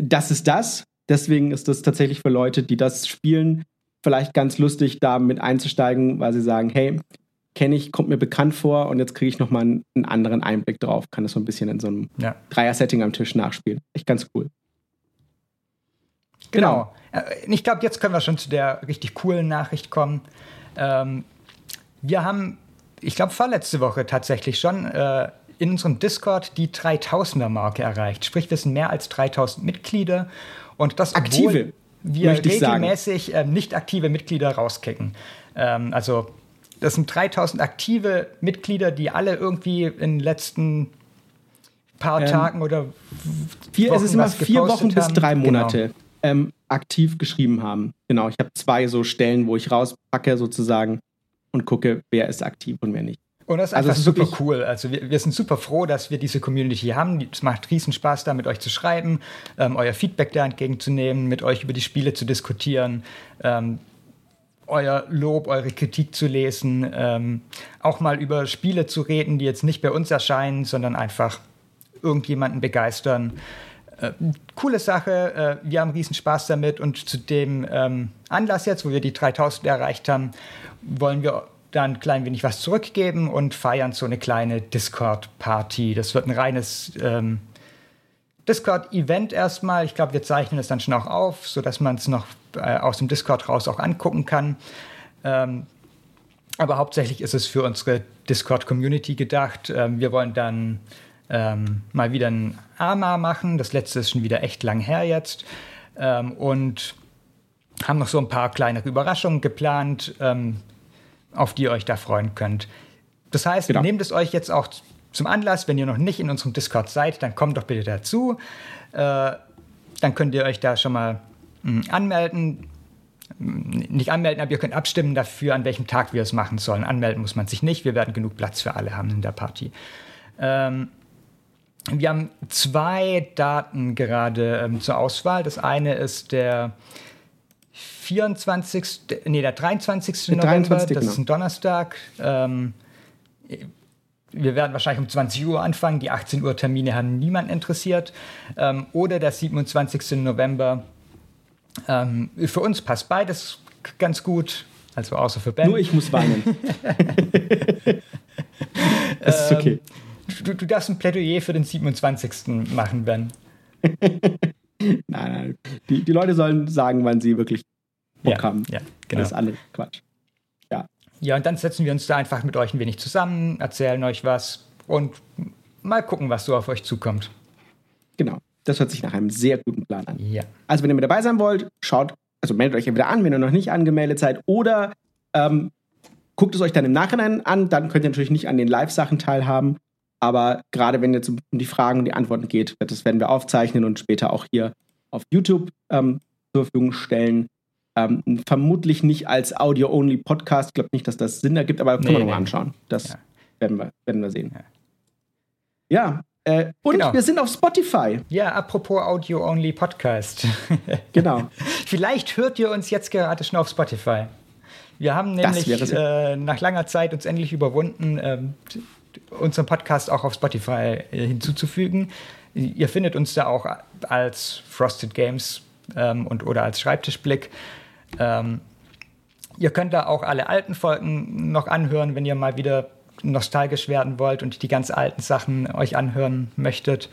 Das 0.00 0.30
ist 0.30 0.46
das. 0.46 0.84
Deswegen 1.08 1.50
ist 1.50 1.68
das 1.68 1.82
tatsächlich 1.82 2.20
für 2.20 2.28
Leute, 2.28 2.62
die 2.62 2.76
das 2.76 3.08
spielen, 3.08 3.64
vielleicht 4.04 4.32
ganz 4.32 4.58
lustig, 4.58 5.00
da 5.00 5.18
mit 5.18 5.40
einzusteigen, 5.40 6.20
weil 6.20 6.32
sie 6.32 6.40
sagen, 6.40 6.70
hey, 6.70 7.00
kenne 7.54 7.74
ich, 7.74 7.90
kommt 7.90 8.08
mir 8.08 8.16
bekannt 8.16 8.54
vor 8.54 8.88
und 8.88 8.98
jetzt 8.98 9.14
kriege 9.14 9.28
ich 9.28 9.38
nochmal 9.38 9.62
einen, 9.62 9.84
einen 9.94 10.04
anderen 10.04 10.42
Einblick 10.42 10.78
drauf. 10.78 11.06
Kann 11.10 11.24
das 11.24 11.32
so 11.32 11.40
ein 11.40 11.44
bisschen 11.44 11.68
in 11.68 11.80
so 11.80 11.88
einem 11.88 12.10
ja. 12.18 12.36
Dreier-Setting 12.50 13.02
am 13.02 13.12
Tisch 13.12 13.34
nachspielen. 13.34 13.80
Echt 13.92 14.06
ganz 14.06 14.28
cool. 14.34 14.48
Genau. 16.50 16.92
genau. 17.10 17.24
Äh, 17.26 17.52
ich 17.52 17.64
glaube, 17.64 17.80
jetzt 17.82 18.00
können 18.00 18.14
wir 18.14 18.20
schon 18.20 18.38
zu 18.38 18.48
der 18.48 18.80
richtig 18.86 19.14
coolen 19.14 19.48
Nachricht 19.48 19.90
kommen. 19.90 20.22
Ähm, 20.76 21.24
wir 22.02 22.24
haben, 22.24 22.58
ich 23.00 23.14
glaube, 23.14 23.32
vorletzte 23.32 23.80
Woche 23.80 24.06
tatsächlich 24.06 24.58
schon 24.58 24.86
äh, 24.86 25.28
in 25.58 25.70
unserem 25.70 25.98
Discord 25.98 26.56
die 26.56 26.68
3000er-Marke 26.68 27.82
erreicht. 27.82 28.24
Sprich, 28.24 28.50
wir 28.50 28.56
sind 28.56 28.72
mehr 28.72 28.90
als 28.90 29.08
3000 29.10 29.64
Mitglieder. 29.64 30.28
Und 30.76 30.98
das, 30.98 31.14
Aktive, 31.14 31.72
wir 32.02 32.30
regelmäßig 32.30 33.34
äh, 33.34 33.44
nicht 33.44 33.74
aktive 33.74 34.08
Mitglieder 34.08 34.52
rauskicken. 34.52 35.14
Ähm, 35.54 35.92
also, 35.92 36.30
das 36.80 36.94
sind 36.94 37.14
3000 37.14 37.60
aktive 37.60 38.28
Mitglieder, 38.40 38.90
die 38.90 39.10
alle 39.10 39.34
irgendwie 39.34 39.84
in 39.84 40.18
den 40.18 40.20
letzten 40.20 40.88
paar 41.98 42.22
ähm, 42.22 42.26
Tagen 42.26 42.62
oder 42.62 42.86
vier, 43.72 43.92
es 43.92 44.00
ist 44.00 44.14
immer 44.14 44.28
vier 44.28 44.62
Wochen 44.62 44.88
bis 44.88 45.08
drei 45.08 45.34
Monate. 45.34 45.88
Genau 45.88 45.94
ähm, 46.22 46.52
aktiv 46.68 47.18
geschrieben 47.18 47.62
haben. 47.62 47.92
Genau, 48.08 48.28
ich 48.28 48.36
habe 48.38 48.50
zwei 48.54 48.86
so 48.86 49.04
Stellen, 49.04 49.46
wo 49.46 49.56
ich 49.56 49.70
rauspacke 49.70 50.36
sozusagen 50.36 51.00
und 51.52 51.64
gucke, 51.64 52.02
wer 52.10 52.28
ist 52.28 52.42
aktiv 52.42 52.76
und 52.80 52.94
wer 52.94 53.02
nicht. 53.02 53.20
Und 53.46 53.58
das 53.58 53.70
ist 53.70 53.74
also 53.74 53.88
einfach 53.88 54.00
super 54.00 54.28
cool. 54.38 54.62
Also 54.62 54.92
wir, 54.92 55.10
wir, 55.10 55.18
sind 55.18 55.32
super 55.32 55.56
froh, 55.56 55.84
dass 55.84 56.12
wir 56.12 56.18
diese 56.18 56.38
Community 56.38 56.86
haben. 56.90 57.26
Es 57.32 57.42
macht 57.42 57.68
riesen 57.72 57.92
Spaß, 57.92 58.22
da 58.22 58.32
mit 58.32 58.46
euch 58.46 58.60
zu 58.60 58.70
schreiben, 58.70 59.18
ähm, 59.58 59.74
euer 59.74 59.92
Feedback 59.92 60.30
da 60.32 60.44
entgegenzunehmen, 60.44 61.26
mit 61.26 61.42
euch 61.42 61.64
über 61.64 61.72
die 61.72 61.80
Spiele 61.80 62.14
zu 62.14 62.24
diskutieren, 62.24 63.02
ähm, 63.42 63.80
euer 64.68 65.04
Lob, 65.08 65.48
eure 65.48 65.70
Kritik 65.70 66.14
zu 66.14 66.28
lesen, 66.28 66.88
ähm, 66.94 67.40
auch 67.80 67.98
mal 67.98 68.22
über 68.22 68.46
Spiele 68.46 68.86
zu 68.86 69.00
reden, 69.00 69.40
die 69.40 69.46
jetzt 69.46 69.64
nicht 69.64 69.82
bei 69.82 69.90
uns 69.90 70.12
erscheinen, 70.12 70.64
sondern 70.64 70.94
einfach 70.94 71.40
irgendjemanden 72.02 72.60
begeistern. 72.60 73.32
Äh, 74.00 74.12
coole 74.54 74.78
Sache, 74.78 75.60
äh, 75.62 75.68
wir 75.68 75.80
haben 75.80 75.90
riesen 75.90 76.14
Spaß 76.14 76.46
damit 76.46 76.80
und 76.80 77.08
zu 77.08 77.18
dem 77.18 77.66
ähm, 77.70 78.10
Anlass 78.28 78.66
jetzt, 78.66 78.84
wo 78.84 78.90
wir 78.90 79.00
die 79.00 79.12
3000 79.12 79.66
erreicht 79.66 80.08
haben, 80.08 80.30
wollen 80.82 81.22
wir 81.22 81.48
dann 81.70 81.92
ein 81.92 82.00
klein 82.00 82.24
wenig 82.24 82.42
was 82.42 82.60
zurückgeben 82.60 83.30
und 83.30 83.54
feiern 83.54 83.92
so 83.92 84.06
eine 84.06 84.18
kleine 84.18 84.60
Discord-Party. 84.60 85.94
Das 85.94 86.14
wird 86.14 86.26
ein 86.26 86.32
reines 86.32 86.92
ähm, 87.00 87.40
Discord-Event 88.48 89.32
erstmal. 89.32 89.84
Ich 89.84 89.94
glaube, 89.94 90.12
wir 90.14 90.22
zeichnen 90.22 90.58
es 90.58 90.66
dann 90.66 90.80
schon 90.80 90.94
auch 90.94 91.06
auf, 91.06 91.46
sodass 91.46 91.78
man 91.80 91.96
es 91.96 92.08
noch 92.08 92.26
äh, 92.56 92.78
aus 92.78 92.98
dem 92.98 93.08
Discord 93.08 93.48
raus 93.48 93.68
auch 93.68 93.78
angucken 93.78 94.24
kann. 94.24 94.56
Ähm, 95.22 95.66
aber 96.58 96.76
hauptsächlich 96.76 97.20
ist 97.20 97.34
es 97.34 97.46
für 97.46 97.62
unsere 97.62 98.02
Discord-Community 98.28 99.14
gedacht. 99.14 99.70
Ähm, 99.70 100.00
wir 100.00 100.10
wollen 100.10 100.34
dann 100.34 100.80
ähm, 101.30 101.82
mal 101.92 102.12
wieder 102.12 102.28
ein 102.28 102.58
AMA 102.78 103.16
machen. 103.16 103.56
Das 103.56 103.72
letzte 103.72 104.00
ist 104.00 104.10
schon 104.10 104.22
wieder 104.22 104.42
echt 104.42 104.62
lang 104.62 104.80
her 104.80 105.04
jetzt. 105.04 105.44
Ähm, 105.96 106.32
und 106.32 106.94
haben 107.86 107.98
noch 107.98 108.08
so 108.08 108.18
ein 108.18 108.28
paar 108.28 108.50
kleinere 108.50 108.88
Überraschungen 108.88 109.40
geplant, 109.40 110.14
ähm, 110.20 110.56
auf 111.34 111.54
die 111.54 111.62
ihr 111.62 111.70
euch 111.70 111.84
da 111.84 111.96
freuen 111.96 112.34
könnt. 112.34 112.68
Das 113.30 113.46
heißt, 113.46 113.68
genau. 113.68 113.82
nehmt 113.82 114.00
es 114.00 114.12
euch 114.12 114.32
jetzt 114.32 114.50
auch 114.50 114.68
zum 115.12 115.26
Anlass, 115.26 115.68
wenn 115.68 115.78
ihr 115.78 115.86
noch 115.86 115.96
nicht 115.96 116.20
in 116.20 116.30
unserem 116.30 116.52
Discord 116.52 116.88
seid, 116.88 117.22
dann 117.22 117.34
kommt 117.34 117.56
doch 117.56 117.64
bitte 117.64 117.84
dazu. 117.84 118.38
Äh, 118.92 119.32
dann 120.00 120.14
könnt 120.14 120.34
ihr 120.34 120.44
euch 120.44 120.60
da 120.60 120.76
schon 120.76 120.92
mal 120.92 121.20
mh, 121.62 121.84
hm, 121.84 121.94
anmelden. 121.94 122.66
Nicht 123.38 124.10
anmelden, 124.10 124.40
aber 124.40 124.50
ihr 124.50 124.58
könnt 124.58 124.74
abstimmen 124.74 125.14
dafür, 125.14 125.54
an 125.54 125.64
welchem 125.64 125.86
Tag 125.86 126.12
wir 126.12 126.22
es 126.22 126.32
machen 126.32 126.58
sollen. 126.58 126.84
Anmelden 126.84 127.22
muss 127.22 127.36
man 127.36 127.46
sich 127.46 127.62
nicht. 127.62 127.84
Wir 127.84 127.94
werden 127.94 128.12
genug 128.12 128.36
Platz 128.36 128.60
für 128.60 128.74
alle 128.74 128.96
haben 128.96 129.10
in 129.10 129.22
der 129.22 129.32
Party. 129.32 129.70
Ähm, 130.38 130.88
wir 131.90 132.08
haben 132.08 132.30
zwei 132.48 133.28
Daten 133.34 133.94
gerade 133.94 134.60
ähm, 134.64 134.80
zur 134.80 134.98
Auswahl. 134.98 135.42
Das 135.42 135.58
eine 135.58 135.94
ist 135.94 136.32
der 136.32 136.72
24. 137.72 139.00
Nee, 139.24 139.40
der 139.40 139.52
23. 139.52 140.26
Der 140.26 140.36
November, 140.36 140.68
23, 140.68 140.94
das 140.94 141.04
ist 141.04 141.12
ein 141.12 141.24
genau. 141.24 141.36
Donnerstag. 141.38 141.96
Ähm, 142.18 142.74
wir 144.32 144.54
werden 144.54 144.72
wahrscheinlich 144.72 145.00
um 145.00 145.08
20 145.08 145.46
Uhr 145.46 145.62
anfangen. 145.62 146.00
Die 146.00 146.10
18 146.10 146.42
Uhr 146.42 146.56
Termine 146.56 146.94
haben 146.94 147.18
niemand 147.18 147.50
interessiert. 147.50 148.12
Ähm, 148.56 148.86
oder 148.92 149.18
der 149.18 149.32
27. 149.32 150.18
November. 150.18 150.84
Ähm, 151.88 152.30
für 152.46 152.60
uns 152.60 152.82
passt 152.82 153.08
beides 153.08 153.58
ganz 153.98 154.22
gut. 154.22 154.66
Also 154.94 155.16
außer 155.16 155.40
für 155.40 155.52
Ben. 155.52 155.68
Nur 155.68 155.78
ich 155.78 155.92
muss 155.92 156.12
weinen. 156.12 156.42
das 159.20 159.46
ist 159.46 159.52
okay. 159.52 159.80
Du, 160.42 160.54
du 160.54 160.66
darfst 160.66 160.88
ein 160.88 160.98
Plädoyer 160.98 161.40
für 161.40 161.52
den 161.52 161.64
27. 161.64 162.72
machen, 162.74 163.04
Ben. 163.04 163.32
nein, 164.80 165.02
nein. 165.08 165.58
Die, 165.88 166.04
die 166.04 166.12
Leute 166.12 166.34
sollen 166.34 166.68
sagen, 166.68 167.04
wann 167.04 167.20
sie 167.20 167.36
wirklich 167.36 167.62
Bock 168.22 168.36
ja, 168.36 168.42
haben. 168.42 168.62
Ja, 168.70 168.80
genau. 169.08 169.20
Das 169.20 169.28
ist 169.28 169.36
alles 169.36 169.56
Quatsch. 169.72 170.00
Ja. 170.70 170.86
Ja, 171.20 171.36
und 171.36 171.46
dann 171.46 171.56
setzen 171.56 171.84
wir 171.84 171.92
uns 171.92 172.06
da 172.06 172.16
einfach 172.16 172.44
mit 172.44 172.56
euch 172.56 172.74
ein 172.74 172.78
wenig 172.78 172.98
zusammen, 172.98 173.60
erzählen 173.60 174.02
euch 174.04 174.24
was 174.24 174.68
und 174.86 175.14
mal 175.82 176.02
gucken, 176.02 176.30
was 176.30 176.44
so 176.44 176.56
auf 176.56 176.68
euch 176.68 176.82
zukommt. 176.82 177.30
Genau. 178.16 178.38
Das 178.64 178.78
hört 178.78 178.90
sich 178.90 179.02
nach 179.02 179.14
einem 179.14 179.30
sehr 179.30 179.58
guten 179.58 179.86
Plan 179.86 180.06
an. 180.06 180.18
Ja. 180.18 180.42
Also, 180.66 180.82
wenn 180.82 180.90
ihr 180.90 180.94
mit 180.94 181.04
dabei 181.04 181.22
sein 181.22 181.38
wollt, 181.38 181.68
schaut, 181.82 182.14
also 182.42 182.54
meldet 182.54 182.76
euch 182.76 182.86
entweder 182.86 183.08
an, 183.08 183.24
wenn 183.24 183.32
ihr 183.32 183.38
noch 183.38 183.50
nicht 183.50 183.72
angemeldet 183.72 184.18
seid, 184.18 184.40
oder 184.46 184.92
ähm, 185.32 185.70
guckt 186.36 186.54
es 186.54 186.60
euch 186.60 186.72
dann 186.72 186.84
im 186.84 186.92
Nachhinein 186.92 187.44
an. 187.44 187.68
Dann 187.68 187.88
könnt 187.88 188.04
ihr 188.04 188.10
natürlich 188.10 188.30
nicht 188.30 188.48
an 188.48 188.58
den 188.58 188.68
Live-Sachen 188.68 189.18
teilhaben. 189.18 189.78
Aber 190.20 190.62
gerade 190.70 191.00
wenn 191.00 191.14
es 191.14 191.28
um 191.28 191.38
die 191.50 191.64
Fragen 191.64 192.00
und 192.00 192.04
die 192.04 192.12
Antworten 192.12 192.46
geht, 192.48 192.76
das 192.78 193.04
werden 193.04 193.20
wir 193.20 193.30
aufzeichnen 193.30 193.84
und 193.84 193.98
später 193.98 194.32
auch 194.32 194.46
hier 194.52 194.74
auf 195.10 195.22
YouTube 195.32 195.70
ähm, 195.90 196.20
zur 196.54 196.64
Verfügung 196.64 196.92
stellen. 196.92 197.48
Ähm, 197.96 198.22
vermutlich 198.46 199.02
nicht 199.02 199.28
als 199.28 199.56
Audio-Only-Podcast. 199.56 200.70
Ich 200.70 200.74
glaube 200.74 200.90
nicht, 200.92 201.08
dass 201.08 201.16
das 201.16 201.40
Sinn 201.40 201.56
ergibt, 201.56 201.80
aber 201.80 201.96
nee, 201.96 202.04
können 202.04 202.08
wir 202.08 202.18
nee. 202.18 202.24
nochmal 202.24 202.38
anschauen. 202.38 202.74
Das 202.88 203.08
ja. 203.08 203.14
werden, 203.58 203.78
wir, 203.78 203.90
werden 204.04 204.22
wir 204.22 204.30
sehen. 204.30 204.52
Ja, 204.54 204.62
ja 205.88 206.22
äh, 206.44 206.72
und 206.82 206.98
genau. 206.98 207.12
wir 207.12 207.22
sind 207.22 207.38
auf 207.38 207.48
Spotify. 207.48 208.20
Ja, 208.28 208.52
apropos 208.52 209.02
Audio-Only-Podcast. 209.02 210.46
genau. 211.12 211.50
Vielleicht 211.86 212.36
hört 212.36 212.58
ihr 212.58 212.70
uns 212.70 212.90
jetzt 212.90 213.10
gerade 213.10 213.42
schon 213.44 213.58
auf 213.58 213.68
Spotify. 213.68 214.26
Wir 214.98 215.14
haben 215.14 215.34
nämlich 215.34 215.92
äh, 215.92 216.36
nach 216.36 216.60
langer 216.60 216.86
Zeit 216.86 217.14
uns 217.14 217.24
endlich 217.24 217.52
überwunden, 217.52 218.20
ähm, 218.22 218.54
unseren 219.30 219.66
Podcast 219.66 220.10
auch 220.10 220.24
auf 220.24 220.34
Spotify 220.34 220.98
äh, 221.10 221.26
hinzuzufügen. 221.26 222.10
Ihr 222.54 222.88
findet 222.88 223.14
uns 223.14 223.34
da 223.34 223.46
auch 223.46 223.66
als 224.08 224.62
Frosted 224.68 225.14
Games 225.14 225.62
ähm, 225.96 226.26
und 226.26 226.44
oder 226.44 226.64
als 226.64 226.80
Schreibtischblick. 226.80 227.50
Ähm, 228.18 228.60
ihr 229.56 229.70
könnt 229.70 229.92
da 229.92 230.06
auch 230.06 230.22
alle 230.22 230.48
alten 230.48 230.74
Folgen 230.74 231.52
noch 231.52 231.68
anhören, 231.68 232.14
wenn 232.14 232.26
ihr 232.26 232.34
mal 232.34 232.56
wieder 232.56 232.90
nostalgisch 233.22 233.88
werden 233.88 234.18
wollt 234.18 234.42
und 234.42 234.62
die 234.62 234.68
ganz 234.68 234.90
alten 234.90 235.22
Sachen 235.22 235.70
euch 235.72 235.96
anhören 235.96 236.50
möchtet. 236.56 237.08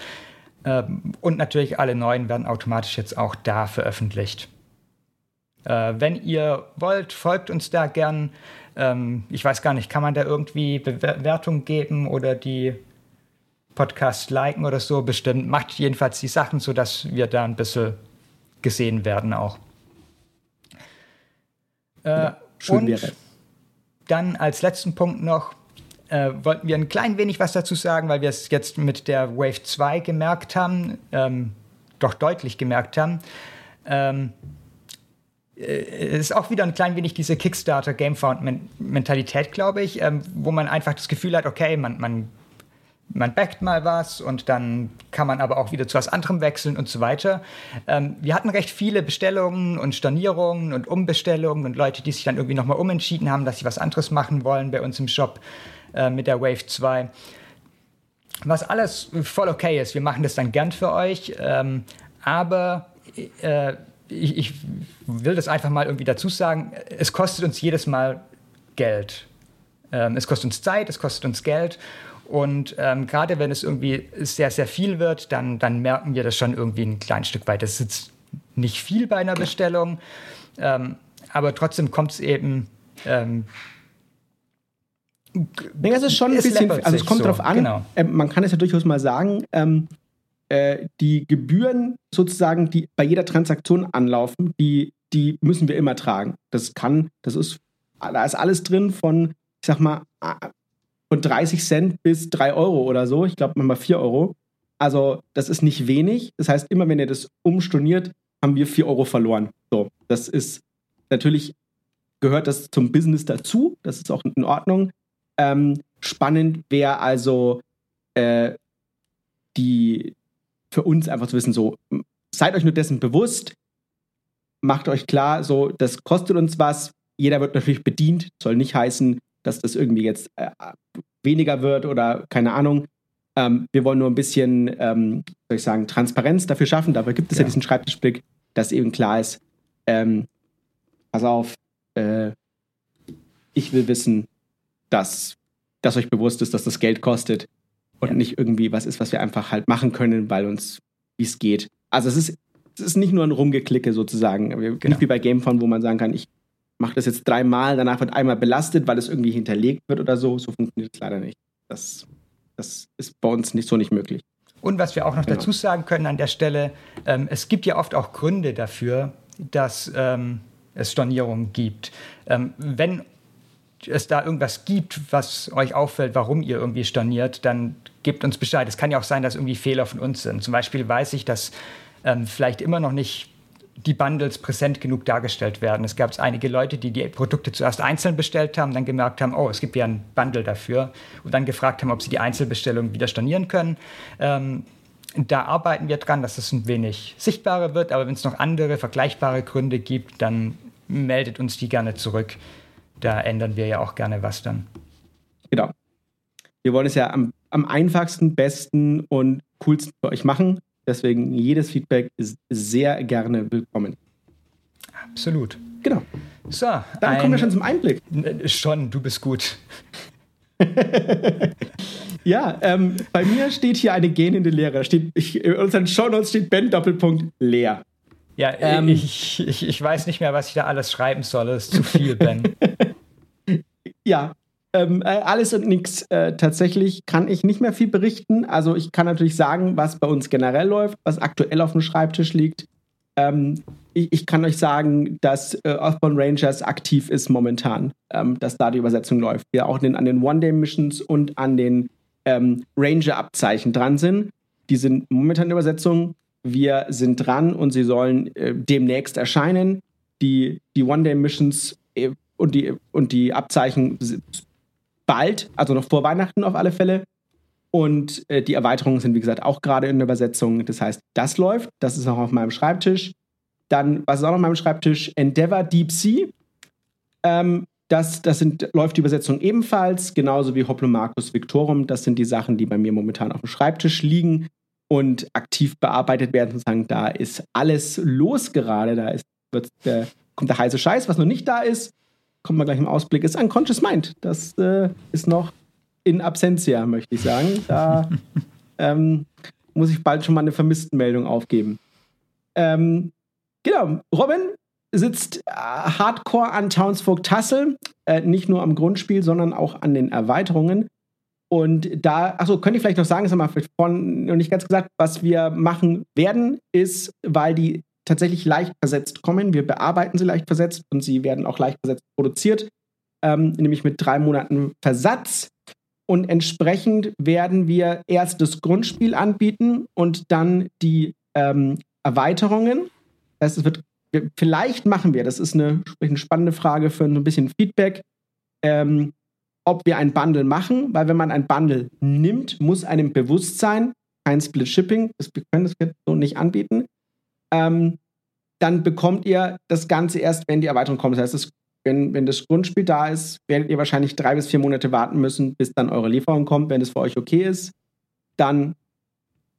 Ähm, 0.65 1.13
und 1.21 1.37
natürlich 1.37 1.79
alle 1.79 1.95
neuen 1.95 2.29
werden 2.29 2.47
automatisch 2.47 2.97
jetzt 2.97 3.17
auch 3.17 3.35
da 3.35 3.67
veröffentlicht. 3.67 4.49
Äh, 5.65 5.93
wenn 5.97 6.15
ihr 6.23 6.65
wollt, 6.75 7.13
folgt 7.13 7.49
uns 7.49 7.69
da 7.69 7.87
gern. 7.87 8.31
Ähm, 8.77 9.23
ich 9.29 9.43
weiß 9.43 9.61
gar 9.63 9.73
nicht, 9.73 9.89
kann 9.89 10.03
man 10.03 10.13
da 10.13 10.23
irgendwie 10.23 10.77
Bewertung 10.79 11.65
geben 11.65 12.07
oder 12.07 12.35
die 12.35 12.75
Podcast 13.73 14.29
liken 14.29 14.65
oder 14.65 14.79
so? 14.79 15.01
Bestimmt. 15.01 15.47
Macht 15.47 15.73
jedenfalls 15.73 16.19
die 16.19 16.27
Sachen, 16.27 16.59
sodass 16.59 17.11
wir 17.11 17.27
da 17.27 17.43
ein 17.43 17.55
bisschen 17.55 17.95
gesehen 18.61 19.03
werden 19.03 19.33
auch. 19.33 19.57
Äh, 22.03 22.09
ja, 22.09 22.37
schön 22.59 22.77
und 22.77 22.87
wäre. 22.87 23.11
Dann 24.07 24.35
als 24.35 24.61
letzten 24.61 24.95
Punkt 24.95 25.21
noch, 25.23 25.53
äh, 26.09 26.31
wollten 26.43 26.67
wir 26.67 26.75
ein 26.75 26.87
klein 26.87 27.17
wenig 27.17 27.39
was 27.39 27.53
dazu 27.53 27.75
sagen, 27.75 28.07
weil 28.09 28.21
wir 28.21 28.29
es 28.29 28.49
jetzt 28.49 28.77
mit 28.77 29.07
der 29.07 29.37
Wave 29.37 29.63
2 29.63 29.99
gemerkt 29.99 30.55
haben, 30.55 30.97
ähm, 31.11 31.53
doch 31.99 32.13
deutlich 32.13 32.57
gemerkt 32.57 32.97
haben. 32.97 33.19
Ähm, 33.85 34.33
äh, 34.33 34.56
ist 35.57 36.35
auch 36.35 36.51
wieder 36.51 36.63
ein 36.63 36.73
klein 36.75 36.95
wenig 36.95 37.15
diese 37.15 37.35
Kickstarter 37.35 37.93
Gamefound 37.93 38.41
Mentalität, 38.79 39.51
glaube 39.51 39.81
ich, 39.81 40.01
ähm, 40.01 40.21
wo 40.35 40.51
man 40.51 40.67
einfach 40.67 40.93
das 40.93 41.07
Gefühl 41.07 41.35
hat, 41.35 41.45
okay, 41.45 41.77
man, 41.77 41.99
man 41.99 42.29
man 43.09 43.33
backt 43.33 43.61
mal 43.61 43.85
was 43.85 44.21
und 44.21 44.49
dann 44.49 44.89
kann 45.11 45.27
man 45.27 45.39
aber 45.39 45.57
auch 45.57 45.71
wieder 45.71 45.87
zu 45.87 45.97
was 45.97 46.07
anderem 46.07 46.41
wechseln 46.41 46.77
und 46.77 46.89
so 46.89 46.99
weiter. 46.99 47.41
Ähm, 47.87 48.17
wir 48.21 48.35
hatten 48.35 48.49
recht 48.49 48.69
viele 48.69 49.01
Bestellungen 49.01 49.77
und 49.77 49.95
Stornierungen 49.95 50.73
und 50.73 50.87
Umbestellungen 50.87 51.65
und 51.65 51.75
Leute, 51.75 52.03
die 52.03 52.11
sich 52.11 52.25
dann 52.25 52.35
irgendwie 52.35 52.55
nochmal 52.55 52.77
umentschieden 52.77 53.31
haben, 53.31 53.45
dass 53.45 53.59
sie 53.59 53.65
was 53.65 53.77
anderes 53.77 54.11
machen 54.11 54.43
wollen 54.43 54.71
bei 54.71 54.81
uns 54.81 54.99
im 54.99 55.07
Shop 55.07 55.39
äh, 55.93 56.09
mit 56.09 56.27
der 56.27 56.41
Wave 56.41 56.65
2. 56.65 57.09
Was 58.43 58.63
alles 58.63 59.09
voll 59.23 59.47
okay 59.47 59.79
ist. 59.79 59.93
Wir 59.93 60.01
machen 60.01 60.21
das 60.21 60.35
dann 60.35 60.51
gern 60.51 60.71
für 60.71 60.91
euch. 60.91 61.33
Ähm, 61.39 61.85
aber 62.23 62.87
äh, 63.41 63.73
ich, 64.09 64.37
ich, 64.37 64.53
will 65.05 65.35
das 65.35 65.47
einfach 65.47 65.69
mal 65.69 65.85
irgendwie 65.85 66.03
dazu 66.03 66.29
sagen. 66.29 66.71
Es 66.97 67.13
kostet 67.13 67.45
uns 67.45 67.61
jedes 67.61 67.87
Mal 67.87 68.21
Geld. 68.75 69.27
Ähm, 69.91 70.17
es 70.17 70.27
kostet 70.27 70.45
uns 70.45 70.61
Zeit, 70.61 70.89
es 70.89 70.99
kostet 70.99 71.25
uns 71.25 71.43
Geld. 71.43 71.79
Und 72.25 72.75
ähm, 72.77 73.07
gerade 73.07 73.39
wenn 73.39 73.51
es 73.51 73.63
irgendwie 73.63 74.09
sehr, 74.19 74.51
sehr 74.51 74.67
viel 74.67 74.99
wird, 74.99 75.31
dann, 75.31 75.59
dann 75.59 75.79
merken 75.79 76.13
wir 76.13 76.23
das 76.23 76.35
schon 76.35 76.53
irgendwie 76.53 76.83
ein 76.83 76.99
kleines 76.99 77.29
Stück 77.29 77.47
weit. 77.47 77.61
Das 77.61 77.73
ist 77.73 77.79
jetzt 77.79 78.11
nicht 78.55 78.81
viel 78.83 79.07
bei 79.07 79.17
einer 79.17 79.35
Bestellung, 79.35 79.99
ähm, 80.57 80.95
aber 81.31 81.55
trotzdem 81.55 81.91
kommt 81.91 82.11
es 82.11 82.19
eben. 82.19 82.67
Ähm, 83.05 83.45
das 85.73 86.03
ist 86.03 86.17
schon 86.17 86.31
ein 86.31 86.37
bisschen, 86.37 86.69
also 86.71 86.95
es 86.95 87.05
kommt 87.05 87.19
so, 87.19 87.25
darauf 87.25 87.39
an. 87.39 87.55
Genau. 87.57 87.85
Äh, 87.95 88.03
man 88.03 88.27
kann 88.27 88.43
es 88.43 88.51
ja 88.51 88.57
durchaus 88.57 88.83
mal 88.83 88.99
sagen, 88.99 89.45
ähm, 89.51 89.87
äh, 90.49 90.87
die 90.99 91.25
Gebühren 91.27 91.95
sozusagen, 92.13 92.69
die 92.69 92.89
bei 92.95 93.03
jeder 93.03 93.25
Transaktion 93.25 93.85
anlaufen, 93.91 94.53
die, 94.59 94.93
die 95.13 95.37
müssen 95.41 95.67
wir 95.67 95.75
immer 95.75 95.95
tragen. 95.95 96.35
Das 96.51 96.73
kann, 96.73 97.09
das 97.21 97.35
ist, 97.35 97.59
da 97.99 98.23
ist 98.23 98.35
alles 98.35 98.63
drin 98.63 98.91
von 98.91 99.33
ich 99.61 99.67
sag 99.67 99.79
mal, 99.79 100.03
von 101.09 101.21
30 101.21 101.63
Cent 101.63 102.03
bis 102.03 102.29
3 102.29 102.53
Euro 102.53 102.83
oder 102.83 103.07
so. 103.07 103.25
Ich 103.25 103.35
glaube, 103.35 103.53
manchmal 103.55 103.77
4 103.77 103.99
Euro. 103.99 104.35
Also, 104.77 105.23
das 105.33 105.49
ist 105.49 105.61
nicht 105.61 105.87
wenig. 105.87 106.33
Das 106.37 106.49
heißt, 106.49 106.67
immer 106.69 106.87
wenn 106.87 106.99
ihr 106.99 107.07
das 107.07 107.29
umstorniert, 107.41 108.11
haben 108.41 108.55
wir 108.55 108.67
4 108.67 108.87
Euro 108.87 109.05
verloren. 109.05 109.49
So, 109.71 109.89
das 110.07 110.27
ist 110.27 110.61
natürlich, 111.09 111.55
gehört 112.19 112.47
das 112.47 112.69
zum 112.69 112.91
Business 112.91 113.25
dazu. 113.25 113.77
Das 113.83 113.97
ist 113.97 114.11
auch 114.11 114.23
in 114.23 114.43
Ordnung. 114.43 114.91
Ähm, 115.37 115.81
spannend 115.99 116.63
wäre 116.69 116.99
also 116.99 117.61
äh, 118.13 118.53
die 119.55 120.15
für 120.71 120.83
uns 120.83 121.07
einfach 121.07 121.27
zu 121.27 121.35
wissen, 121.35 121.53
so, 121.53 121.75
seid 122.33 122.55
euch 122.55 122.63
nur 122.63 122.73
dessen 122.73 122.99
bewusst, 122.99 123.53
macht 124.61 124.87
euch 124.89 125.07
klar, 125.07 125.43
so, 125.43 125.69
das 125.69 126.03
kostet 126.03 126.37
uns 126.37 126.59
was. 126.59 126.91
Jeder 127.17 127.39
wird 127.41 127.55
natürlich 127.55 127.83
bedient. 127.83 128.29
Soll 128.41 128.55
nicht 128.55 128.75
heißen, 128.75 129.19
dass 129.43 129.59
das 129.59 129.75
irgendwie 129.75 130.03
jetzt 130.03 130.29
äh, 130.35 130.51
weniger 131.23 131.61
wird 131.61 131.85
oder 131.85 132.25
keine 132.29 132.53
Ahnung. 132.53 132.85
Ähm, 133.35 133.67
wir 133.71 133.83
wollen 133.83 133.99
nur 133.99 134.09
ein 134.09 134.15
bisschen, 134.15 134.75
ähm, 134.79 135.23
soll 135.47 135.57
ich 135.57 135.63
sagen, 135.63 135.87
Transparenz 135.87 136.47
dafür 136.47 136.65
schaffen. 136.65 136.93
Dafür 136.93 137.13
gibt 137.13 137.31
es 137.31 137.37
ja, 137.37 137.43
ja 137.43 137.45
diesen 137.45 137.61
Schreibtischblick, 137.61 138.23
dass 138.53 138.71
eben 138.71 138.91
klar 138.91 139.19
ist, 139.19 139.39
ähm, 139.85 140.27
pass 141.11 141.23
auf, 141.23 141.55
äh, 141.95 142.31
ich 143.53 143.73
will 143.73 143.87
wissen, 143.87 144.27
dass, 144.89 145.35
dass 145.81 145.97
euch 145.97 146.09
bewusst 146.09 146.41
ist, 146.41 146.53
dass 146.53 146.63
das 146.63 146.79
Geld 146.79 147.01
kostet 147.01 147.47
und 147.99 148.09
ja. 148.09 148.13
nicht 148.13 148.37
irgendwie 148.37 148.71
was 148.71 148.85
ist, 148.85 148.99
was 148.99 149.11
wir 149.11 149.21
einfach 149.21 149.51
halt 149.51 149.67
machen 149.67 149.91
können, 149.91 150.29
weil 150.29 150.45
uns, 150.45 150.79
wie 151.17 151.25
es 151.25 151.39
geht. 151.39 151.67
Also 151.89 152.09
es 152.09 152.17
ist, 152.17 152.37
es 152.75 152.81
ist 152.81 152.97
nicht 152.97 153.13
nur 153.13 153.23
ein 153.23 153.31
Rumgeklicke 153.31 153.93
sozusagen. 153.93 154.49
Genau. 154.49 154.77
Nicht 154.83 155.01
wie 155.01 155.07
bei 155.07 155.19
Gamephone, 155.19 155.61
wo 155.61 155.67
man 155.67 155.81
sagen 155.81 155.97
kann, 155.97 156.13
ich 156.13 156.27
mache 156.79 156.95
das 156.95 157.05
jetzt 157.05 157.27
dreimal, 157.27 157.75
danach 157.75 157.99
wird 157.99 158.13
einmal 158.13 158.35
belastet, 158.35 158.87
weil 158.87 158.97
es 158.97 159.09
irgendwie 159.09 159.31
hinterlegt 159.31 159.81
wird 159.87 159.99
oder 159.99 160.17
so. 160.17 160.37
So 160.37 160.51
funktioniert 160.51 160.93
es 160.93 160.99
leider 160.99 161.19
nicht. 161.19 161.37
Das, 161.67 162.05
das 162.55 162.87
ist 162.97 163.19
bei 163.19 163.29
uns 163.29 163.53
nicht 163.53 163.67
so 163.67 163.77
nicht 163.77 163.91
möglich. 163.91 164.21
Und 164.61 164.79
was 164.79 164.95
wir 164.95 165.05
auch 165.05 165.15
noch 165.15 165.25
genau. 165.25 165.37
dazu 165.37 165.51
sagen 165.51 165.85
können 165.85 166.05
an 166.05 166.17
der 166.17 166.27
Stelle, 166.27 166.71
ähm, 167.05 167.27
es 167.29 167.47
gibt 167.47 167.65
ja 167.65 167.77
oft 167.77 167.95
auch 167.95 168.11
Gründe 168.13 168.53
dafür, 168.53 169.13
dass 169.37 169.91
ähm, 169.95 170.41
es 170.73 170.91
Stornierungen 170.91 171.53
gibt. 171.53 171.91
Ähm, 172.25 172.53
wenn 172.57 173.03
es 173.85 174.07
da 174.07 174.23
irgendwas 174.23 174.65
gibt, 174.65 175.11
was 175.11 175.51
euch 175.53 175.75
auffällt, 175.75 176.15
warum 176.15 176.41
ihr 176.41 176.57
irgendwie 176.57 176.83
storniert, 176.83 177.45
dann 177.45 177.75
gebt 178.03 178.23
uns 178.23 178.37
Bescheid. 178.37 178.67
Es 178.67 178.77
kann 178.77 178.89
ja 178.91 178.97
auch 178.97 179.03
sein, 179.03 179.21
dass 179.21 179.35
irgendwie 179.35 179.55
Fehler 179.55 179.85
von 179.85 179.99
uns 179.99 180.23
sind. 180.23 180.43
Zum 180.43 180.51
Beispiel 180.51 180.87
weiß 180.87 181.13
ich, 181.13 181.25
dass 181.25 181.51
ähm, 182.03 182.25
vielleicht 182.25 182.61
immer 182.61 182.79
noch 182.79 182.91
nicht 182.91 183.29
die 183.85 183.93
Bundles 183.93 184.39
präsent 184.39 184.81
genug 184.81 185.05
dargestellt 185.05 185.61
werden. 185.61 185.83
Es 185.83 185.95
gab 185.95 186.17
einige 186.19 186.47
Leute, 186.47 186.77
die 186.77 186.91
die 186.91 187.07
Produkte 187.07 187.51
zuerst 187.51 187.79
einzeln 187.79 188.15
bestellt 188.15 188.57
haben, 188.57 188.73
dann 188.73 188.85
gemerkt 188.85 189.21
haben, 189.21 189.35
oh, 189.35 189.49
es 189.49 189.59
gibt 189.59 189.75
ja 189.75 189.85
ein 189.85 190.03
Bundle 190.15 190.43
dafür 190.43 190.91
und 191.23 191.33
dann 191.33 191.45
gefragt 191.45 191.83
haben, 191.83 191.91
ob 191.91 192.01
sie 192.01 192.09
die 192.09 192.19
Einzelbestellung 192.19 192.93
wieder 192.93 193.07
stornieren 193.07 193.47
können. 193.47 193.77
Ähm, 194.19 194.63
da 195.15 195.43
arbeiten 195.43 195.87
wir 195.87 195.97
dran, 195.97 196.21
dass 196.21 196.37
es 196.37 196.51
ein 196.51 196.67
wenig 196.67 197.15
sichtbarer 197.17 197.73
wird, 197.73 197.91
aber 197.91 198.07
wenn 198.07 198.13
es 198.13 198.23
noch 198.23 198.39
andere 198.39 198.77
vergleichbare 198.77 199.43
Gründe 199.43 199.79
gibt, 199.79 200.21
dann 200.21 200.57
meldet 200.87 201.39
uns 201.39 201.57
die 201.57 201.69
gerne 201.69 201.95
zurück. 201.95 202.35
Da 202.99 203.21
ändern 203.21 203.55
wir 203.55 203.67
ja 203.67 203.79
auch 203.79 203.95
gerne 203.95 204.23
was 204.23 204.41
dann. 204.41 204.67
Genau. 205.49 205.71
Wir 206.63 206.73
wollen 206.73 206.87
es 206.87 206.95
ja 206.95 207.11
am, 207.11 207.33
am 207.49 207.65
einfachsten, 207.65 208.35
besten 208.35 209.01
und 209.01 209.41
coolsten 209.59 209.93
für 210.01 210.11
euch 210.11 210.23
machen. 210.23 210.59
Deswegen 210.85 211.33
jedes 211.33 211.69
Feedback 211.71 212.11
ist 212.17 212.37
sehr 212.49 213.03
gerne 213.03 213.51
willkommen. 213.51 213.97
Absolut. 215.03 215.57
Genau. 215.83 216.01
So, 216.49 216.67
dann 217.01 217.17
kommen 217.19 217.33
wir 217.33 217.37
schon 217.37 217.51
zum 217.51 217.61
Einblick. 217.61 218.01
Schon, 218.45 218.89
du 218.89 219.01
bist 219.01 219.21
gut. 219.21 219.57
ja, 222.23 222.57
ähm, 222.61 222.95
bei 223.11 223.23
mir 223.25 223.51
steht 223.51 223.77
hier 223.77 223.93
eine 223.93 224.09
gähnende 224.09 224.49
Leere. 224.49 224.83
Steht, 224.83 225.11
ich, 225.13 225.43
in 225.43 225.55
unseren 225.55 225.87
Shownotes 225.87 226.29
steht 226.29 226.49
Ben 226.49 226.69
Doppelpunkt 226.69 227.25
leer. 227.39 227.83
Ja, 228.37 228.53
ähm, 228.59 228.87
ich, 228.87 229.45
ich, 229.45 229.67
ich 229.67 229.81
weiß 229.81 230.07
nicht 230.07 230.19
mehr, 230.19 230.31
was 230.31 230.49
ich 230.49 230.53
da 230.53 230.65
alles 230.65 230.91
schreiben 230.91 231.23
soll. 231.23 231.47
Das 231.47 231.65
ist 231.65 231.73
zu 231.73 231.83
viel, 231.83 232.15
Ben. 232.15 232.43
ja, 234.05 234.33
ähm, 234.73 235.01
äh, 235.01 235.07
alles 235.07 235.53
und 235.53 235.67
nichts. 235.67 236.03
Äh, 236.09 236.35
tatsächlich 236.35 237.05
kann 237.05 237.27
ich 237.27 237.43
nicht 237.43 237.61
mehr 237.61 237.73
viel 237.73 237.87
berichten. 237.87 238.45
Also 238.45 238.75
ich 238.75 238.91
kann 238.91 239.05
natürlich 239.05 239.35
sagen, 239.35 239.77
was 239.77 239.97
bei 239.97 240.07
uns 240.07 240.29
generell 240.29 240.67
läuft, 240.67 240.97
was 241.03 241.19
aktuell 241.19 241.61
auf 241.61 241.71
dem 241.71 241.81
Schreibtisch 241.81 242.33
liegt. 242.33 242.67
Ähm, 243.15 243.55
ich, 243.93 244.09
ich, 244.11 244.25
kann 244.27 244.45
euch 244.45 244.57
sagen, 244.57 245.17
dass 245.21 245.55
äh, 245.55 245.69
Earthbound 245.69 246.19
Rangers 246.19 246.61
aktiv 246.61 247.09
ist 247.09 247.29
momentan, 247.29 247.91
ähm, 248.11 248.37
dass 248.39 248.57
da 248.57 248.69
die 248.69 248.77
Übersetzung 248.77 249.19
läuft. 249.19 249.47
Wir 249.51 249.67
auch 249.67 249.79
den, 249.79 249.95
an 249.95 250.05
den 250.05 250.21
One-Day-Missions 250.21 251.01
und 251.01 251.35
an 251.37 251.57
den 251.57 251.89
ähm, 252.25 252.63
Ranger-Abzeichen 252.77 253.73
dran 253.73 253.97
sind. 253.97 254.29
Die 254.69 254.75
sind 254.75 255.09
momentan 255.09 255.45
in 255.45 255.51
Übersetzung. 255.51 256.13
Wir 256.43 256.85
sind 256.89 257.15
dran 257.25 257.53
und 257.53 257.71
sie 257.71 257.83
sollen 257.83 258.35
äh, 258.35 258.53
demnächst 258.53 259.17
erscheinen. 259.17 259.81
Die, 260.21 260.61
die 260.75 260.83
One-Day-Missions 260.83 261.79
äh, 261.95 262.11
und 262.37 262.55
die, 262.55 262.73
und 262.91 263.11
die 263.11 263.33
Abzeichen 263.33 263.97
bald, 265.05 265.49
also 265.55 265.73
noch 265.73 265.85
vor 265.85 266.03
Weihnachten 266.03 266.43
auf 266.43 266.55
alle 266.55 266.71
Fälle. 266.71 267.03
Und 267.71 268.23
äh, 268.29 268.41
die 268.41 268.53
Erweiterungen 268.53 268.99
sind, 268.99 269.13
wie 269.13 269.19
gesagt, 269.19 269.43
auch 269.43 269.61
gerade 269.61 269.87
in 269.87 269.97
der 269.97 270.05
Übersetzung. 270.05 270.65
Das 270.65 270.81
heißt, 270.81 271.01
das 271.13 271.37
läuft. 271.37 271.69
Das 271.79 271.97
ist 271.97 272.05
noch 272.05 272.17
auf 272.17 272.31
meinem 272.31 272.51
Schreibtisch. 272.51 273.11
Dann, 273.69 274.03
was 274.05 274.19
ist 274.19 274.23
auch 274.23 274.29
noch 274.29 274.35
auf 274.35 274.41
meinem 274.41 274.55
Schreibtisch? 274.55 275.11
Endeavor 275.15 275.63
Deep 275.63 275.91
Sea. 275.91 276.27
Ähm, 277.23 277.67
das, 277.89 278.21
das 278.21 278.39
sind, 278.39 278.69
läuft 278.73 278.97
die 278.97 279.01
Übersetzung 279.01 279.39
ebenfalls, 279.41 280.13
genauso 280.13 280.55
wie 280.55 280.65
Hoplomachus 280.65 281.33
Victorum. 281.33 281.87
Das 281.87 282.03
sind 282.03 282.19
die 282.19 282.25
Sachen, 282.25 282.57
die 282.57 282.65
bei 282.65 282.77
mir 282.77 282.91
momentan 282.91 283.31
auf 283.31 283.41
dem 283.41 283.47
Schreibtisch 283.47 284.01
liegen 284.01 284.47
und 284.87 285.27
aktiv 285.33 285.77
bearbeitet 285.77 286.33
werden. 286.33 286.51
Sozusagen, 286.51 286.87
da 286.87 287.07
ist 287.07 287.43
alles 287.53 287.97
los 288.03 288.53
gerade. 288.53 288.95
Da 288.95 289.09
ist, 289.09 289.25
wird, 289.51 289.69
äh, 289.83 290.05
kommt 290.35 290.49
der 290.49 290.57
heiße 290.57 290.77
Scheiß, 290.77 291.07
was 291.09 291.17
noch 291.17 291.25
nicht 291.25 291.47
da 291.47 291.59
ist 291.59 291.93
kommen 292.47 292.59
wir 292.59 292.65
gleich 292.65 292.79
im 292.79 292.87
Ausblick, 292.87 293.23
ist 293.25 293.35
Unconscious 293.35 293.81
Mind. 293.81 294.13
Das 294.21 294.57
äh, 294.57 294.89
ist 295.11 295.27
noch 295.27 295.51
in 296.05 296.21
Absentia, 296.21 296.85
möchte 296.85 297.13
ich 297.15 297.21
sagen. 297.21 297.63
Da 297.67 298.09
ähm, 298.77 299.25
muss 299.73 299.91
ich 299.91 300.01
bald 300.01 300.23
schon 300.23 300.33
mal 300.33 300.41
eine 300.41 300.53
Vermisstenmeldung 300.53 301.27
aufgeben. 301.27 301.77
Ähm, 302.55 303.11
genau, 303.63 303.99
Robin 304.15 304.51
sitzt 304.95 305.41
äh, 305.45 305.51
hardcore 305.51 306.51
an 306.51 306.69
Townsfolk 306.69 307.23
Tassel, 307.23 307.77
äh, 308.05 308.21
nicht 308.21 308.47
nur 308.47 308.61
am 308.61 308.75
Grundspiel, 308.75 309.21
sondern 309.21 309.53
auch 309.53 309.81
an 309.81 309.93
den 309.93 310.13
Erweiterungen. 310.13 310.87
Und 311.49 311.89
da, 312.05 312.35
achso, 312.37 312.59
könnte 312.59 312.77
ich 312.77 312.81
vielleicht 312.81 312.97
noch 312.97 313.05
sagen, 313.05 313.25
das 313.25 313.31
haben 313.33 313.39
wir 313.39 313.63
vorhin 313.77 314.25
noch 314.25 314.35
nicht 314.35 314.51
ganz 314.51 314.65
gesagt, 314.65 314.89
was 314.97 315.21
wir 315.21 315.49
machen 315.49 316.05
werden, 316.15 316.59
ist, 316.73 317.11
weil 317.25 317.53
die 317.53 317.83
tatsächlich 318.07 318.45
leicht 318.45 318.73
versetzt 318.81 319.21
kommen. 319.21 319.53
Wir 319.53 319.65
bearbeiten 319.65 320.17
sie 320.17 320.25
leicht 320.25 320.47
versetzt 320.47 320.83
und 320.91 321.03
sie 321.03 321.23
werden 321.23 321.45
auch 321.45 321.59
leicht 321.59 321.77
versetzt 321.83 322.03
produziert, 322.17 322.69
ähm, 323.23 323.51
nämlich 323.53 323.83
mit 323.83 323.95
drei 323.97 324.19
Monaten 324.19 324.73
Versatz. 324.81 325.49
Und 326.09 326.29
entsprechend 326.29 327.13
werden 327.21 327.67
wir 327.67 328.01
erst 328.07 328.39
das 328.41 328.61
Grundspiel 328.61 329.13
anbieten 329.13 329.87
und 329.93 330.31
dann 330.31 330.69
die 330.81 331.15
ähm, 331.35 331.79
Erweiterungen. 332.03 332.89
Das 333.39 333.63
wird, 333.65 333.81
vielleicht 334.37 334.85
machen 334.85 335.13
wir, 335.13 335.25
das 335.25 335.39
ist 335.39 335.53
eine, 335.53 335.83
eine 335.99 336.17
spannende 336.17 336.53
Frage 336.53 336.89
für 336.89 337.03
ein 337.03 337.23
bisschen 337.25 337.51
Feedback, 337.59 338.01
ähm, 338.63 339.13
ob 339.65 339.85
wir 339.85 339.97
ein 339.97 340.13
Bundle 340.13 340.45
machen, 340.45 340.93
weil 340.93 341.09
wenn 341.09 341.17
man 341.17 341.29
ein 341.29 341.45
Bundle 341.45 341.89
nimmt, 341.99 342.61
muss 342.61 342.85
einem 342.85 343.11
bewusst 343.11 343.59
sein, 343.59 343.91
kein 344.25 344.39
Split 344.39 344.69
Shipping, 344.69 345.11
das, 345.17 345.29
wir 345.33 345.43
können 345.51 345.65
das 345.65 345.73
so 346.07 346.15
nicht 346.15 346.37
anbieten, 346.37 346.85
ähm, 347.51 347.99
dann 348.59 348.83
bekommt 348.83 349.25
ihr 349.25 349.57
das 349.67 349.87
Ganze 349.87 350.19
erst, 350.19 350.43
wenn 350.47 350.61
die 350.61 350.67
Erweiterung 350.67 350.97
kommt. 350.97 351.15
Das 351.15 351.23
heißt, 351.23 351.33
das, 351.33 351.49
wenn, 351.83 352.13
wenn 352.13 352.25
das 352.25 352.47
Grundspiel 352.47 352.83
da 352.83 353.07
ist, 353.07 353.39
werdet 353.47 353.69
ihr 353.69 353.77
wahrscheinlich 353.77 354.15
drei 354.15 354.35
bis 354.35 354.47
vier 354.47 354.59
Monate 354.59 354.91
warten 354.91 355.19
müssen, 355.19 355.55
bis 355.55 355.73
dann 355.73 355.89
eure 355.89 356.09
Lieferung 356.09 356.45
kommt. 356.45 356.69
Wenn 356.69 356.81
es 356.81 356.89
für 356.89 356.99
euch 356.99 357.17
okay 357.17 357.43
ist, 357.43 357.71
dann 358.37 358.75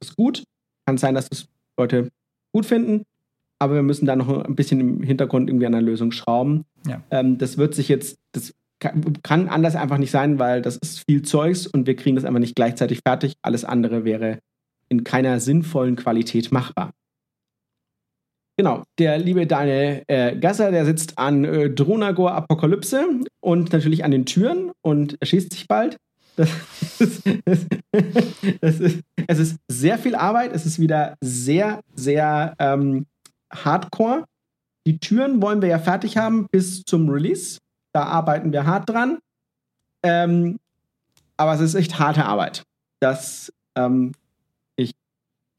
ist 0.01 0.15
gut. 0.15 0.43
Kann 0.85 0.97
sein, 0.97 1.15
dass 1.15 1.29
das 1.29 1.47
Leute 1.77 2.09
gut 2.51 2.65
finden, 2.65 3.03
aber 3.59 3.75
wir 3.75 3.83
müssen 3.83 4.05
da 4.05 4.15
noch 4.15 4.43
ein 4.43 4.55
bisschen 4.55 4.79
im 4.79 5.03
Hintergrund 5.03 5.49
irgendwie 5.49 5.65
an 5.65 5.75
einer 5.75 5.85
Lösung 5.85 6.11
schrauben. 6.11 6.65
Ja. 6.87 7.01
Ähm, 7.11 7.37
das 7.37 7.57
wird 7.57 7.75
sich 7.75 7.87
jetzt, 7.87 8.17
das 8.31 8.53
kann 8.79 9.49
anders 9.49 9.75
einfach 9.75 9.97
nicht 9.97 10.11
sein, 10.11 10.39
weil 10.39 10.61
das 10.61 10.77
ist 10.77 11.03
viel 11.05 11.21
Zeugs 11.21 11.67
und 11.67 11.85
wir 11.85 11.95
kriegen 11.95 12.15
das 12.15 12.25
einfach 12.25 12.39
nicht 12.39 12.55
gleichzeitig 12.55 13.01
fertig. 13.05 13.33
Alles 13.41 13.65
andere 13.65 14.05
wäre 14.05 14.39
in 14.87 15.03
keiner 15.03 15.39
sinnvollen 15.39 15.95
Qualität 15.95 16.51
machbar. 16.51 16.91
Genau, 18.59 18.83
der 18.97 19.17
liebe 19.17 19.47
Daniel 19.47 20.03
äh, 20.07 20.35
Gasser, 20.35 20.69
der 20.69 20.83
sitzt 20.83 21.17
an 21.17 21.45
äh, 21.45 21.69
Dronagor 21.69 22.33
Apokalypse 22.33 23.05
und 23.39 23.71
natürlich 23.71 24.03
an 24.03 24.11
den 24.11 24.25
Türen 24.25 24.73
und 24.81 25.15
erschießt 25.21 25.53
sich 25.53 25.65
bald. 25.69 25.95
Das 26.37 26.99
ist, 26.99 27.23
das 28.61 28.79
ist, 28.81 28.99
es 29.27 29.39
ist 29.39 29.57
sehr 29.69 29.97
viel 29.97 30.13
Arbeit, 30.13 30.51
es 30.53 30.65
ist 30.65 30.77
wieder 30.77 31.15
sehr, 31.21 31.79
sehr 31.95 32.53
ähm, 32.59 33.05
hardcore. 33.49 34.25
Die 34.85 34.99
Türen 34.99 35.41
wollen 35.41 35.61
wir 35.61 35.69
ja 35.69 35.79
fertig 35.79 36.17
haben 36.17 36.47
bis 36.51 36.83
zum 36.83 37.07
Release. 37.07 37.59
Da 37.93 38.03
arbeiten 38.03 38.51
wir 38.51 38.65
hart 38.65 38.89
dran. 38.89 39.19
Ähm, 40.03 40.59
aber 41.37 41.53
es 41.53 41.61
ist 41.61 41.75
echt 41.75 41.97
harte 41.97 42.25
Arbeit. 42.25 42.63
Das, 42.99 43.53
ähm, 43.75 44.11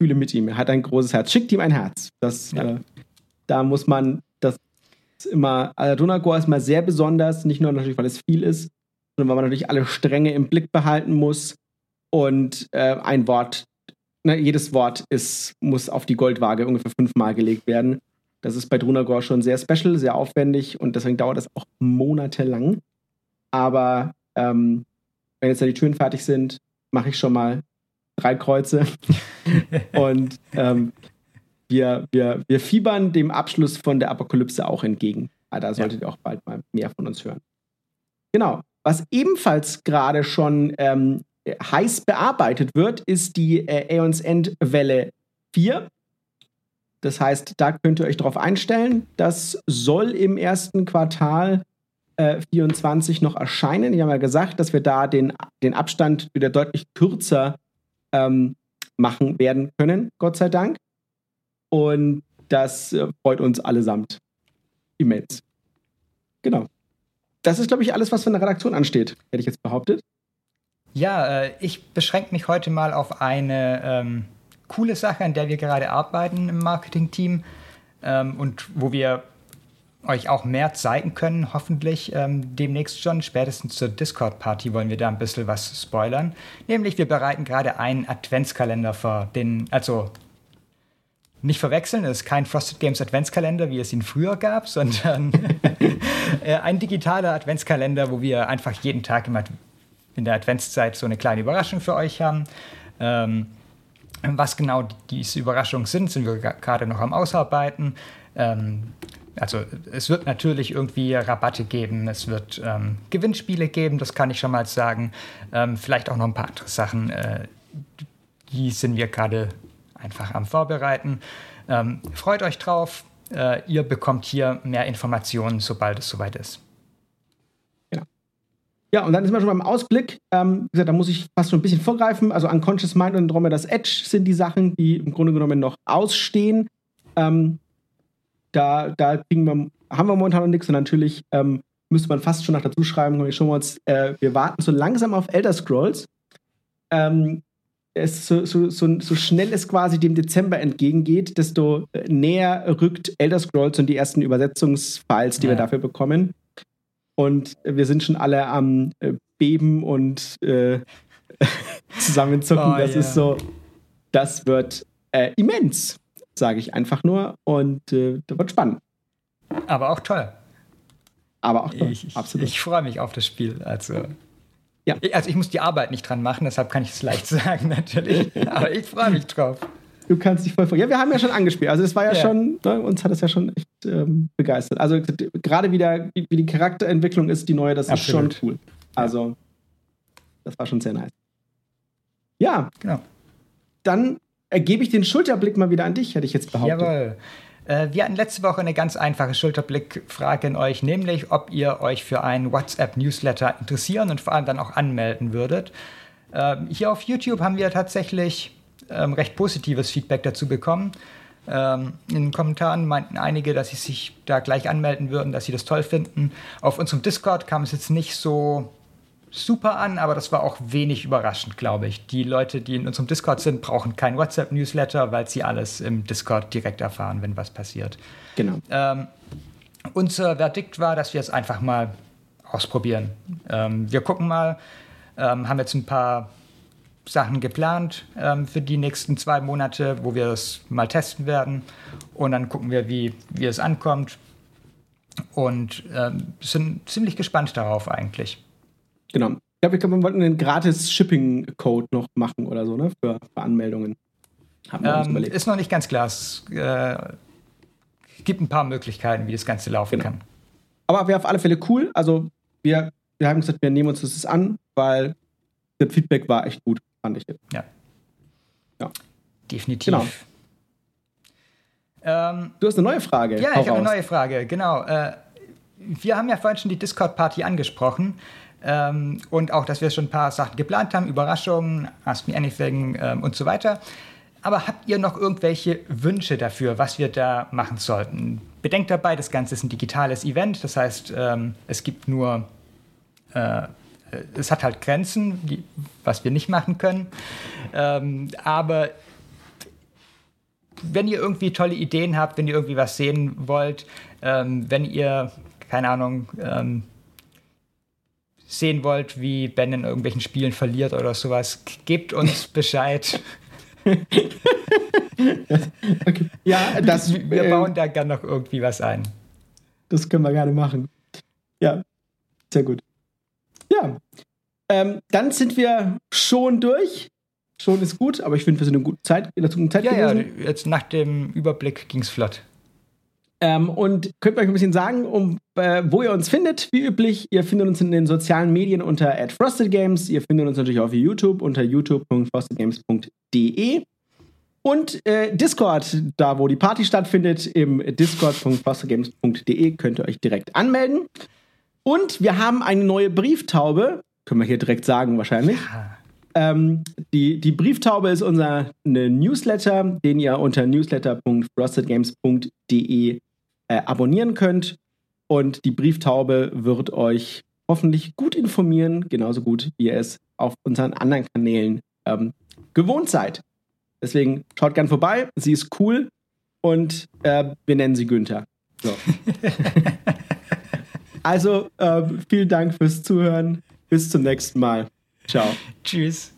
fühle 0.01 0.15
mit 0.15 0.33
ihm. 0.33 0.47
Er 0.47 0.57
hat 0.57 0.71
ein 0.71 0.81
großes 0.81 1.13
Herz. 1.13 1.31
Schickt 1.31 1.51
ihm 1.51 1.59
ein 1.59 1.69
Herz. 1.69 2.09
Das, 2.19 2.53
ja. 2.53 2.63
äh, 2.63 2.79
da 3.45 3.61
muss 3.61 3.85
man, 3.85 4.23
das 4.39 4.57
ist 5.19 5.27
immer, 5.27 5.73
also 5.75 5.95
Donagor 5.95 6.39
ist 6.39 6.47
mal 6.47 6.59
sehr 6.59 6.81
besonders, 6.81 7.45
nicht 7.45 7.61
nur 7.61 7.71
natürlich, 7.71 7.99
weil 7.99 8.07
es 8.07 8.19
viel 8.27 8.41
ist, 8.41 8.71
sondern 9.15 9.29
weil 9.29 9.35
man 9.35 9.45
natürlich 9.45 9.69
alle 9.69 9.85
Stränge 9.85 10.33
im 10.33 10.47
Blick 10.47 10.71
behalten 10.71 11.13
muss. 11.13 11.55
Und 12.09 12.67
äh, 12.71 12.95
ein 12.95 13.27
Wort, 13.27 13.65
ne, 14.23 14.37
jedes 14.37 14.73
Wort 14.73 15.05
ist, 15.11 15.53
muss 15.61 15.87
auf 15.87 16.07
die 16.07 16.15
Goldwaage 16.15 16.65
ungefähr 16.65 16.91
fünfmal 16.97 17.35
gelegt 17.35 17.67
werden. 17.67 17.99
Das 18.41 18.55
ist 18.55 18.69
bei 18.69 18.79
Drunagor 18.79 19.21
schon 19.21 19.43
sehr 19.43 19.59
special, 19.59 19.99
sehr 19.99 20.15
aufwendig 20.15 20.81
und 20.81 20.95
deswegen 20.95 21.17
dauert 21.17 21.37
das 21.37 21.47
auch 21.53 21.65
monatelang. 21.77 22.79
Aber 23.51 24.15
ähm, 24.33 24.83
wenn 25.39 25.49
jetzt 25.49 25.61
da 25.61 25.67
die 25.67 25.75
Türen 25.75 25.93
fertig 25.93 26.25
sind, 26.25 26.57
mache 26.89 27.09
ich 27.09 27.19
schon 27.19 27.33
mal 27.33 27.61
drei 28.21 28.35
Kreuze. 28.35 28.85
und 29.93 30.39
ähm, 30.53 30.93
wir, 31.69 32.07
wir, 32.11 32.43
wir 32.47 32.59
fiebern 32.59 33.13
dem 33.13 33.31
Abschluss 33.31 33.77
von 33.77 33.99
der 33.99 34.11
Apokalypse 34.11 34.67
auch 34.67 34.83
entgegen. 34.83 35.29
Ah, 35.49 35.59
da 35.59 35.73
solltet 35.73 36.01
ja. 36.01 36.07
ihr 36.07 36.11
auch 36.11 36.17
bald 36.17 36.45
mal 36.45 36.61
mehr 36.71 36.89
von 36.89 37.07
uns 37.07 37.23
hören. 37.25 37.39
Genau. 38.33 38.61
Was 38.83 39.05
ebenfalls 39.11 39.83
gerade 39.83 40.23
schon 40.23 40.73
ähm, 40.77 41.23
heiß 41.47 42.01
bearbeitet 42.01 42.71
wird, 42.73 43.01
ist 43.01 43.37
die 43.37 43.67
äh, 43.67 43.93
Aeons 43.93 44.21
End 44.21 44.55
Welle 44.59 45.11
4. 45.53 45.87
Das 47.01 47.19
heißt, 47.19 47.55
da 47.57 47.71
könnt 47.71 47.99
ihr 47.99 48.05
euch 48.05 48.17
darauf 48.17 48.37
einstellen. 48.37 49.07
Das 49.17 49.59
soll 49.67 50.11
im 50.11 50.37
ersten 50.37 50.85
Quartal 50.85 51.63
äh, 52.15 52.41
24 52.53 53.21
noch 53.21 53.35
erscheinen. 53.35 53.93
Ich 53.93 54.01
habe 54.01 54.11
ja 54.11 54.17
gesagt, 54.17 54.59
dass 54.59 54.73
wir 54.73 54.81
da 54.81 55.07
den, 55.07 55.33
den 55.63 55.73
Abstand 55.73 56.29
wieder 56.33 56.49
deutlich 56.49 56.85
kürzer 56.93 57.55
ähm, 58.11 58.55
machen 58.97 59.39
werden 59.39 59.71
können, 59.77 60.09
Gott 60.17 60.37
sei 60.37 60.49
Dank. 60.49 60.77
Und 61.69 62.23
das 62.49 62.93
äh, 62.93 63.07
freut 63.21 63.41
uns 63.41 63.59
allesamt 63.59 64.19
immens. 64.97 65.41
Genau. 66.41 66.67
Das 67.43 67.59
ist, 67.59 67.67
glaube 67.67 67.83
ich, 67.83 67.93
alles, 67.93 68.11
was 68.11 68.23
von 68.23 68.33
der 68.33 68.41
Redaktion 68.41 68.73
ansteht, 68.73 69.17
hätte 69.31 69.39
ich 69.39 69.45
jetzt 69.45 69.63
behauptet. 69.63 70.01
Ja, 70.93 71.43
äh, 71.43 71.51
ich 71.59 71.89
beschränke 71.93 72.33
mich 72.33 72.47
heute 72.47 72.69
mal 72.69 72.93
auf 72.93 73.21
eine 73.21 73.81
ähm, 73.83 74.25
coole 74.67 74.95
Sache, 74.95 75.23
an 75.23 75.33
der 75.33 75.47
wir 75.47 75.57
gerade 75.57 75.89
arbeiten 75.89 76.49
im 76.49 76.59
Marketing-Team 76.59 77.43
ähm, 78.03 78.39
und 78.39 78.67
wo 78.75 78.91
wir 78.91 79.23
euch 80.07 80.29
auch 80.29 80.45
mehr 80.45 80.73
zeigen 80.73 81.13
können, 81.13 81.53
hoffentlich 81.53 82.13
ähm, 82.15 82.55
demnächst 82.55 83.01
schon. 83.01 83.21
Spätestens 83.21 83.75
zur 83.75 83.89
Discord-Party 83.89 84.73
wollen 84.73 84.89
wir 84.89 84.97
da 84.97 85.07
ein 85.07 85.19
bisschen 85.19 85.47
was 85.47 85.79
spoilern. 85.79 86.33
Nämlich, 86.67 86.97
wir 86.97 87.07
bereiten 87.07 87.43
gerade 87.43 87.79
einen 87.79 88.07
Adventskalender 88.07 88.93
vor, 88.93 89.29
den, 89.35 89.67
also 89.71 90.09
nicht 91.43 91.59
verwechseln, 91.59 92.03
es 92.05 92.19
ist 92.19 92.25
kein 92.25 92.45
Frosted 92.45 92.79
Games 92.79 93.01
Adventskalender, 93.01 93.69
wie 93.69 93.79
es 93.79 93.93
ihn 93.93 94.01
früher 94.01 94.37
gab, 94.37 94.67
sondern 94.67 95.31
äh, 96.43 96.55
ein 96.55 96.79
digitaler 96.79 97.33
Adventskalender, 97.33 98.11
wo 98.11 98.21
wir 98.21 98.47
einfach 98.47 98.73
jeden 98.83 99.03
Tag 99.03 99.29
in 100.15 100.25
der 100.25 100.33
Adventszeit 100.35 100.95
so 100.95 101.05
eine 101.05 101.17
kleine 101.17 101.41
Überraschung 101.41 101.79
für 101.79 101.95
euch 101.95 102.21
haben. 102.21 102.43
Ähm, 102.99 103.47
was 104.23 104.55
genau 104.55 104.87
diese 105.09 105.39
Überraschungen 105.39 105.87
sind, 105.87 106.11
sind 106.11 106.25
wir 106.25 106.37
gerade 106.37 106.85
noch 106.85 106.99
am 106.99 107.11
Ausarbeiten. 107.11 107.95
Ähm, 108.35 108.93
also 109.39 109.63
es 109.91 110.09
wird 110.09 110.25
natürlich 110.25 110.71
irgendwie 110.71 111.15
Rabatte 111.15 111.63
geben, 111.63 112.07
es 112.07 112.27
wird 112.27 112.61
ähm, 112.63 112.97
Gewinnspiele 113.09 113.67
geben, 113.69 113.97
das 113.97 114.13
kann 114.13 114.29
ich 114.29 114.39
schon 114.39 114.51
mal 114.51 114.65
sagen. 114.65 115.11
Ähm, 115.53 115.77
vielleicht 115.77 116.09
auch 116.09 116.17
noch 116.17 116.25
ein 116.25 116.33
paar 116.33 116.49
andere 116.49 116.67
Sachen, 116.67 117.09
äh, 117.09 117.47
die 118.51 118.71
sind 118.71 118.97
wir 118.97 119.07
gerade 119.07 119.49
einfach 119.93 120.33
am 120.33 120.45
Vorbereiten. 120.45 121.21
Ähm, 121.69 122.01
freut 122.13 122.43
euch 122.43 122.57
drauf, 122.57 123.05
äh, 123.33 123.61
ihr 123.67 123.83
bekommt 123.83 124.25
hier 124.25 124.59
mehr 124.63 124.85
Informationen, 124.85 125.59
sobald 125.59 125.99
es 125.99 126.09
soweit 126.09 126.35
ist. 126.35 126.59
Ja, 128.93 129.05
und 129.05 129.13
dann 129.13 129.23
sind 129.23 129.33
wir 129.33 129.39
schon 129.39 129.47
beim 129.47 129.61
Ausblick. 129.61 130.19
Ähm, 130.31 130.63
wie 130.63 130.69
gesagt, 130.73 130.89
da 130.89 130.93
muss 130.93 131.07
ich 131.07 131.27
fast 131.33 131.49
schon 131.49 131.59
ein 131.59 131.61
bisschen 131.61 131.79
vorgreifen. 131.79 132.31
Also 132.33 132.49
Unconscious 132.49 132.93
Mind 132.93 133.15
und 133.15 133.23
Andromeda's 133.23 133.63
Edge 133.63 134.01
sind 134.03 134.25
die 134.25 134.33
Sachen, 134.33 134.75
die 134.75 134.97
im 134.97 135.13
Grunde 135.13 135.31
genommen 135.31 135.59
noch 135.59 135.77
ausstehen. 135.85 136.67
Ähm, 137.15 137.59
da 138.51 138.93
da 138.97 139.17
kriegen 139.17 139.45
wir, 139.45 139.69
haben 139.89 140.07
wir 140.07 140.15
momentan 140.15 140.41
noch 140.41 140.47
nichts 140.47 140.67
und 140.67 140.73
natürlich 140.73 141.23
ähm, 141.31 141.61
müsste 141.89 142.09
man 142.09 142.19
fast 142.19 142.45
schon 142.45 142.53
noch 142.53 142.61
dazu 142.61 142.83
schreiben, 142.83 143.23
wir, 143.23 143.31
schon 143.31 143.47
mal 143.47 143.61
äh, 143.85 144.15
wir 144.19 144.33
warten 144.33 144.61
so 144.61 144.71
langsam 144.71 145.13
auf 145.13 145.27
Elder 145.33 145.53
Scrolls. 145.53 146.05
Ähm, 146.89 147.43
es 147.93 148.25
so, 148.25 148.45
so, 148.45 148.69
so, 148.69 148.99
so, 149.01 149.15
schnell 149.15 149.51
es 149.51 149.67
quasi 149.67 149.99
dem 149.99 150.15
Dezember 150.15 150.59
entgegengeht, 150.59 151.37
desto 151.37 151.87
äh, 151.91 152.05
näher 152.07 152.63
rückt 152.81 153.13
Elder 153.17 153.39
Scrolls 153.39 153.79
und 153.79 153.87
die 153.87 153.97
ersten 153.97 154.21
Übersetzungsfiles, 154.21 155.39
die 155.39 155.47
ja. 155.47 155.51
wir 155.51 155.57
dafür 155.57 155.79
bekommen. 155.79 156.33
Und 157.15 157.57
wir 157.65 157.85
sind 157.85 158.03
schon 158.03 158.15
alle 158.15 158.47
am 158.47 158.93
äh, 158.99 159.13
Beben 159.37 159.83
und 159.83 160.37
äh, 160.41 160.79
zusammenzucken. 161.99 162.73
Oh, 162.75 162.77
das 162.77 162.91
yeah. 162.91 162.99
ist 162.99 163.13
so, 163.13 163.37
das 164.11 164.45
wird 164.45 164.85
äh, 165.11 165.31
immens, 165.35 165.97
sage 166.35 166.59
ich 166.59 166.73
einfach 166.73 167.03
nur. 167.03 167.35
Und 167.43 167.91
äh, 167.93 168.21
das 168.27 168.37
wird 168.37 168.51
spannend. 168.51 168.79
Aber 169.67 169.89
auch 169.89 169.99
toll. 169.99 170.31
Aber 171.41 171.65
auch 171.65 171.73
toll, 171.73 171.89
ich, 171.91 172.15
absolut. 172.15 172.47
Ich, 172.47 172.53
ich 172.53 172.61
freue 172.61 172.81
mich 172.83 172.99
auf 172.99 173.13
das 173.13 173.25
Spiel. 173.25 173.63
Also, 173.63 174.03
ja. 174.85 174.95
also 175.11 175.29
ich 175.29 175.35
muss 175.35 175.49
die 175.49 175.59
Arbeit 175.59 175.91
nicht 175.91 176.03
dran 176.03 176.21
machen, 176.21 176.45
deshalb 176.45 176.69
kann 176.69 176.83
ich 176.83 176.91
es 176.91 177.01
leicht 177.01 177.27
sagen, 177.27 177.69
natürlich. 177.69 178.31
Aber 178.47 178.71
ich 178.71 178.85
freue 178.85 179.09
mich 179.09 179.25
drauf. 179.25 179.57
Du 180.07 180.17
kannst 180.17 180.45
dich 180.45 180.53
voll 180.53 180.67
freuen. 180.67 180.81
Ja, 180.81 180.89
wir 180.89 180.97
haben 180.97 181.11
ja 181.11 181.19
schon 181.19 181.31
angespielt. 181.31 181.71
Also 181.71 181.83
es 181.83 181.95
war 181.95 182.05
ja, 182.05 182.13
ja. 182.13 182.21
schon, 182.21 182.59
ne, 182.63 182.81
uns 182.81 183.03
hat 183.03 183.11
es 183.11 183.21
ja 183.21 183.27
schon 183.27 183.55
echt 183.55 183.67
ähm, 183.85 184.29
begeistert. 184.35 184.79
Also 184.79 185.01
gerade 185.41 185.71
wieder, 185.71 186.09
wie, 186.13 186.27
wie, 186.29 186.35
die 186.35 186.45
Charakterentwicklung 186.45 187.29
ist, 187.29 187.47
die 187.47 187.53
neue, 187.53 187.75
das 187.75 187.89
Absolut. 187.89 188.33
ist 188.33 188.39
schon 188.39 188.49
cool. 188.49 188.59
Also 188.93 189.35
das 190.43 190.57
war 190.59 190.65
schon 190.65 190.81
sehr 190.81 190.93
nice. 190.93 191.11
Ja, 192.39 192.69
genau. 192.79 192.99
Dann 193.83 194.17
ergebe 194.51 194.83
ich 194.83 194.89
den 194.89 195.03
Schulterblick 195.03 195.57
mal 195.57 195.71
wieder 195.71 195.85
an 195.85 195.95
dich, 195.95 196.13
hätte 196.13 196.25
ich 196.25 196.33
jetzt 196.33 196.51
behauptet. 196.51 196.79
Jawohl. 196.79 197.17
Äh, 197.65 197.87
wir 197.91 198.03
hatten 198.03 198.15
letzte 198.15 198.43
Woche 198.43 198.61
eine 198.61 198.73
ganz 198.73 198.95
einfache 198.95 199.33
Schulterblickfrage 199.33 200.47
an 200.47 200.55
euch, 200.55 200.83
nämlich 200.83 201.31
ob 201.31 201.51
ihr 201.51 201.81
euch 201.81 202.03
für 202.03 202.23
einen 202.23 202.51
WhatsApp-Newsletter 202.51 203.55
interessieren 203.59 204.11
und 204.11 204.21
vor 204.21 204.33
allem 204.33 204.45
dann 204.45 204.59
auch 204.59 204.71
anmelden 204.71 205.33
würdet. 205.33 205.71
Ähm, 206.33 206.67
hier 206.69 206.91
auf 206.91 207.01
YouTube 207.03 207.39
haben 207.39 207.57
wir 207.57 207.71
tatsächlich 207.71 208.55
ähm, 208.89 209.13
recht 209.13 209.35
positives 209.35 209.89
Feedback 209.89 210.23
dazu 210.23 210.47
bekommen. 210.47 210.91
Ähm, 211.47 211.93
in 212.09 212.15
den 212.15 212.31
Kommentaren 212.31 212.85
meinten 212.85 213.17
einige, 213.17 213.53
dass 213.53 213.69
sie 213.69 213.75
sich 213.75 214.15
da 214.25 214.39
gleich 214.39 214.69
anmelden 214.69 215.09
würden, 215.09 215.31
dass 215.31 215.45
sie 215.45 215.51
das 215.51 215.65
toll 215.65 215.83
finden. 215.83 216.31
Auf 216.61 216.77
unserem 216.77 217.01
Discord 217.01 217.47
kam 217.47 217.63
es 217.63 217.71
jetzt 217.71 217.89
nicht 217.89 218.15
so 218.15 218.73
super 219.31 219.79
an, 219.79 219.97
aber 219.97 220.13
das 220.13 220.31
war 220.31 220.43
auch 220.43 220.57
wenig 220.59 221.05
überraschend, 221.05 221.57
glaube 221.57 221.87
ich. 221.87 222.05
Die 222.07 222.23
Leute, 222.23 222.61
die 222.61 222.75
in 222.75 222.85
unserem 222.85 223.07
Discord 223.07 223.39
sind, 223.39 223.61
brauchen 223.61 223.95
kein 223.95 224.17
WhatsApp-Newsletter, 224.17 225.11
weil 225.11 225.27
sie 225.27 225.43
alles 225.43 225.79
im 225.81 226.03
Discord 226.03 226.53
direkt 226.53 226.81
erfahren, 226.81 227.21
wenn 227.21 227.35
was 227.37 227.49
passiert. 227.49 227.97
Genau. 228.35 228.59
Ähm, 228.69 229.07
unser 229.93 230.35
Verdikt 230.35 230.79
war, 230.79 230.95
dass 230.95 231.13
wir 231.13 231.21
es 231.21 231.29
einfach 231.29 231.61
mal 231.61 231.91
ausprobieren. 232.43 233.11
Ähm, 233.49 233.91
wir 233.91 234.01
gucken 234.01 234.27
mal, 234.27 234.57
ähm, 235.17 235.47
haben 235.47 235.59
jetzt 235.59 235.73
ein 235.73 235.85
paar 235.85 236.29
Sachen 237.07 237.39
geplant 237.39 238.05
ähm, 238.17 238.45
für 238.45 238.61
die 238.61 238.77
nächsten 238.77 239.17
zwei 239.17 239.41
Monate, 239.41 240.03
wo 240.03 240.13
wir 240.13 240.27
das 240.27 240.61
mal 240.69 240.87
testen 240.87 241.25
werden. 241.25 241.63
Und 242.13 242.31
dann 242.31 242.49
gucken 242.49 242.69
wir, 242.69 242.87
wie, 242.89 243.13
wie 243.29 243.45
es 243.45 243.59
ankommt. 243.59 244.17
Und 245.33 245.83
ähm, 245.93 246.33
sind 246.41 246.87
ziemlich 246.87 247.15
gespannt 247.15 247.55
darauf 247.57 247.89
eigentlich. 247.89 248.43
Genau. 249.13 249.31
Ich 249.63 249.69
glaube, 249.69 249.91
wir 249.91 250.03
wollten 250.03 250.21
einen 250.21 250.37
gratis 250.37 250.91
Shipping-Code 250.91 251.87
noch 251.91 252.07
machen 252.15 252.47
oder 252.47 252.65
so, 252.65 252.77
ne? 252.77 252.91
Für, 253.03 253.19
für 253.19 253.41
Anmeldungen. 253.41 253.95
Haben 254.69 254.83
wir 254.83 254.97
uns 254.97 255.07
ähm, 255.07 255.11
überlegt. 255.11 255.35
Ist 255.35 255.47
noch 255.47 255.55
nicht 255.55 255.69
ganz 255.69 255.87
klar. 255.87 256.07
Es 256.07 256.43
äh, 256.49 256.95
gibt 258.23 258.41
ein 258.41 258.47
paar 258.47 258.63
Möglichkeiten, 258.63 259.27
wie 259.27 259.31
das 259.33 259.45
Ganze 259.45 259.69
laufen 259.69 259.99
genau. 259.99 260.11
kann. 260.11 260.21
Aber 260.87 261.07
wäre 261.07 261.19
auf 261.19 261.25
alle 261.25 261.39
Fälle 261.39 261.59
cool. 261.69 261.91
Also, 261.93 262.29
wir, 262.63 262.91
wir 263.19 263.27
haben 263.27 263.41
gesagt, 263.41 263.61
wir 263.61 263.69
nehmen 263.69 263.89
uns 263.89 264.01
das 264.01 264.25
an, 264.25 264.57
weil 264.75 265.15
das 265.77 265.93
Feedback 265.93 266.27
war 266.27 266.45
echt 266.45 266.63
gut, 266.63 266.79
fand 267.01 267.17
ich. 267.17 267.25
Ja. 267.53 267.63
Ja. 268.79 268.91
Definitiv. 269.51 269.85
Genau. 269.85 270.05
Ähm, 272.03 272.51
du 272.59 272.67
hast 272.67 272.77
eine 272.77 272.87
neue 272.87 273.01
Frage. 273.01 273.39
Ja, 273.39 273.55
Hau 273.55 273.61
ich 273.61 273.67
habe 273.67 273.77
eine 273.77 273.87
neue 273.87 274.03
Frage, 274.03 274.45
genau. 274.45 274.83
Äh, 274.83 275.13
wir 275.77 276.17
haben 276.17 276.29
ja 276.29 276.37
vorhin 276.37 276.57
schon 276.57 276.69
die 276.69 276.79
Discord-Party 276.79 277.43
angesprochen. 277.43 278.19
Ähm, 278.63 279.21
und 279.29 279.53
auch, 279.53 279.65
dass 279.65 279.81
wir 279.81 279.89
schon 279.89 280.05
ein 280.05 280.09
paar 280.09 280.31
Sachen 280.31 280.55
geplant 280.55 280.93
haben, 280.93 281.07
Überraschungen, 281.07 281.87
Ask 282.05 282.27
Me 282.27 282.35
Anything 282.35 282.97
ähm, 283.01 283.23
und 283.23 283.35
so 283.35 283.45
weiter. 283.45 283.79
Aber 284.43 284.67
habt 284.67 284.87
ihr 284.87 284.97
noch 284.97 285.17
irgendwelche 285.17 285.79
Wünsche 285.87 286.37
dafür, 286.37 286.77
was 286.77 286.97
wir 286.97 287.09
da 287.09 287.47
machen 287.51 287.77
sollten? 287.77 288.41
Bedenkt 288.61 288.89
dabei, 288.89 289.15
das 289.15 289.29
Ganze 289.29 289.55
ist 289.55 289.63
ein 289.63 289.69
digitales 289.69 290.23
Event, 290.23 290.63
das 290.63 290.77
heißt, 290.77 291.13
ähm, 291.15 291.55
es 291.67 291.83
gibt 291.83 292.07
nur, 292.07 292.47
äh, 293.33 293.63
es 294.35 294.51
hat 294.51 294.63
halt 294.63 294.81
Grenzen, 294.81 295.45
die, 295.45 295.63
was 296.03 296.23
wir 296.23 296.31
nicht 296.31 296.49
machen 296.49 296.77
können. 296.77 297.07
Ähm, 297.73 298.29
aber 298.43 298.89
wenn 300.81 301.07
ihr 301.07 301.19
irgendwie 301.19 301.53
tolle 301.53 301.75
Ideen 301.75 302.17
habt, 302.17 302.37
wenn 302.37 302.47
ihr 302.47 302.55
irgendwie 302.55 302.75
was 302.75 302.97
sehen 302.97 303.35
wollt, 303.47 303.85
ähm, 304.23 304.69
wenn 304.69 304.85
ihr, 304.85 305.31
keine 305.69 305.89
Ahnung, 305.89 306.27
ähm, 306.41 306.83
sehen 308.51 308.83
wollt, 308.83 309.19
wie 309.19 309.47
Ben 309.47 309.71
in 309.71 309.85
irgendwelchen 309.85 310.19
Spielen 310.19 310.51
verliert 310.51 310.91
oder 310.93 311.13
sowas, 311.13 311.63
gebt 311.85 312.11
uns 312.11 312.47
Bescheid. 312.53 313.21
okay. 316.05 316.29
Ja, 316.43 316.81
das, 316.81 317.13
wir 317.13 317.45
äh, 317.45 317.49
bauen 317.49 317.73
da 317.73 317.87
gerne 317.87 318.15
noch 318.15 318.23
irgendwie 318.23 318.61
was 318.61 318.81
ein. 318.81 319.03
Das 319.87 320.09
können 320.09 320.23
wir 320.23 320.33
gerne 320.33 320.51
machen. 320.51 320.89
Ja, 321.61 321.81
sehr 322.53 322.63
gut. 322.63 322.81
Ja, 323.71 323.97
ähm, 324.69 324.99
dann 325.09 325.31
sind 325.31 325.55
wir 325.55 325.97
schon 326.13 326.59
durch. 326.59 327.09
Schon 327.61 327.81
ist 327.81 327.99
gut, 327.99 328.19
aber 328.19 328.35
ich 328.35 328.43
finde, 328.43 328.59
wir 328.59 328.65
sind 328.65 328.75
in, 328.75 328.83
guten 328.83 329.03
Zeit, 329.03 329.29
in 329.35 329.43
der 329.43 329.51
guten 329.51 329.71
Zeit 329.71 329.85
ja, 329.85 329.91
gewesen. 329.91 330.39
Ja, 330.39 330.45
jetzt 330.45 330.65
nach 330.65 330.83
dem 330.83 331.31
Überblick 331.31 331.87
ging 331.87 332.01
es 332.01 332.09
flott. 332.09 332.41
Ähm, 333.43 333.69
und 333.69 334.11
könnt 334.19 334.37
ihr 334.37 334.41
euch 334.41 334.47
ein 334.47 334.53
bisschen 334.53 334.71
sagen, 334.71 335.03
um, 335.05 335.39
äh, 335.55 335.81
wo 335.87 336.03
ihr 336.03 336.11
uns 336.11 336.29
findet, 336.29 336.69
wie 336.71 336.85
üblich. 336.85 337.25
Ihr 337.31 337.43
findet 337.43 337.67
uns 337.67 337.81
in 337.81 337.89
den 337.89 338.05
sozialen 338.05 338.53
Medien 338.53 338.83
unter 338.83 339.17
@frostedgames. 339.29 340.09
Ihr 340.09 340.21
findet 340.21 340.47
uns 340.47 340.57
natürlich 340.57 340.79
auf 340.79 340.93
YouTube 340.93 341.41
unter 341.41 341.63
youtube.frostedgames.de. 341.63 343.81
Und 344.61 345.03
äh, 345.07 345.35
Discord, 345.35 346.03
da 346.17 346.37
wo 346.37 346.47
die 346.47 346.55
Party 346.55 346.85
stattfindet, 346.85 347.47
im 347.47 347.81
discord.frostedgames.de 347.83 349.71
könnt 349.71 349.97
ihr 349.97 350.07
euch 350.07 350.19
direkt 350.19 350.55
anmelden. 350.55 351.07
Und 351.81 352.21
wir 352.21 352.37
haben 352.37 352.61
eine 352.61 352.83
neue 352.83 353.09
Brieftaube. 353.09 354.03
Können 354.25 354.41
wir 354.41 354.45
hier 354.45 354.59
direkt 354.59 354.85
sagen, 354.85 355.17
wahrscheinlich. 355.17 355.57
Ja. 355.73 355.97
Ähm, 356.35 356.83
die, 357.11 357.41
die 357.41 357.51
Brieftaube 357.51 358.11
ist 358.11 358.21
unser 358.21 358.69
ne 358.83 359.09
Newsletter, 359.09 359.97
den 360.05 360.19
ihr 360.19 360.37
unter 360.37 360.67
newsletter.frostedgames.de 360.67 363.19
äh, 363.71 363.81
abonnieren 363.85 364.33
könnt. 364.33 364.75
Und 365.27 365.63
die 365.63 365.71
Brieftaube 365.71 366.51
wird 366.53 366.91
euch 366.91 367.41
hoffentlich 367.69 368.17
gut 368.17 368.35
informieren, 368.35 369.07
genauso 369.07 369.41
gut, 369.41 369.69
wie 369.77 369.85
ihr 369.85 369.97
es 369.97 370.17
auf 370.37 370.55
unseren 370.63 370.93
anderen 370.93 371.25
Kanälen 371.33 371.79
ähm, 372.05 372.33
gewohnt 372.73 373.09
seid. 373.09 373.41
Deswegen 374.03 374.43
schaut 374.59 374.73
gern 374.73 374.89
vorbei, 374.89 375.29
sie 375.37 375.53
ist 375.53 375.69
cool 375.79 376.09
und 376.61 377.05
äh, 377.23 377.55
wir 377.65 377.75
nennen 377.75 377.95
sie 377.95 378.07
Günther. 378.07 378.45
So. 378.83 378.93
also, 381.23 381.69
äh, 381.77 382.03
vielen 382.27 382.49
Dank 382.49 382.73
fürs 382.73 383.03
Zuhören. 383.03 383.61
Bis 383.87 384.09
zum 384.09 384.23
nächsten 384.23 384.59
Mal. 384.59 384.87
Ciao. 385.27 385.47
Tschüss. 385.83 386.33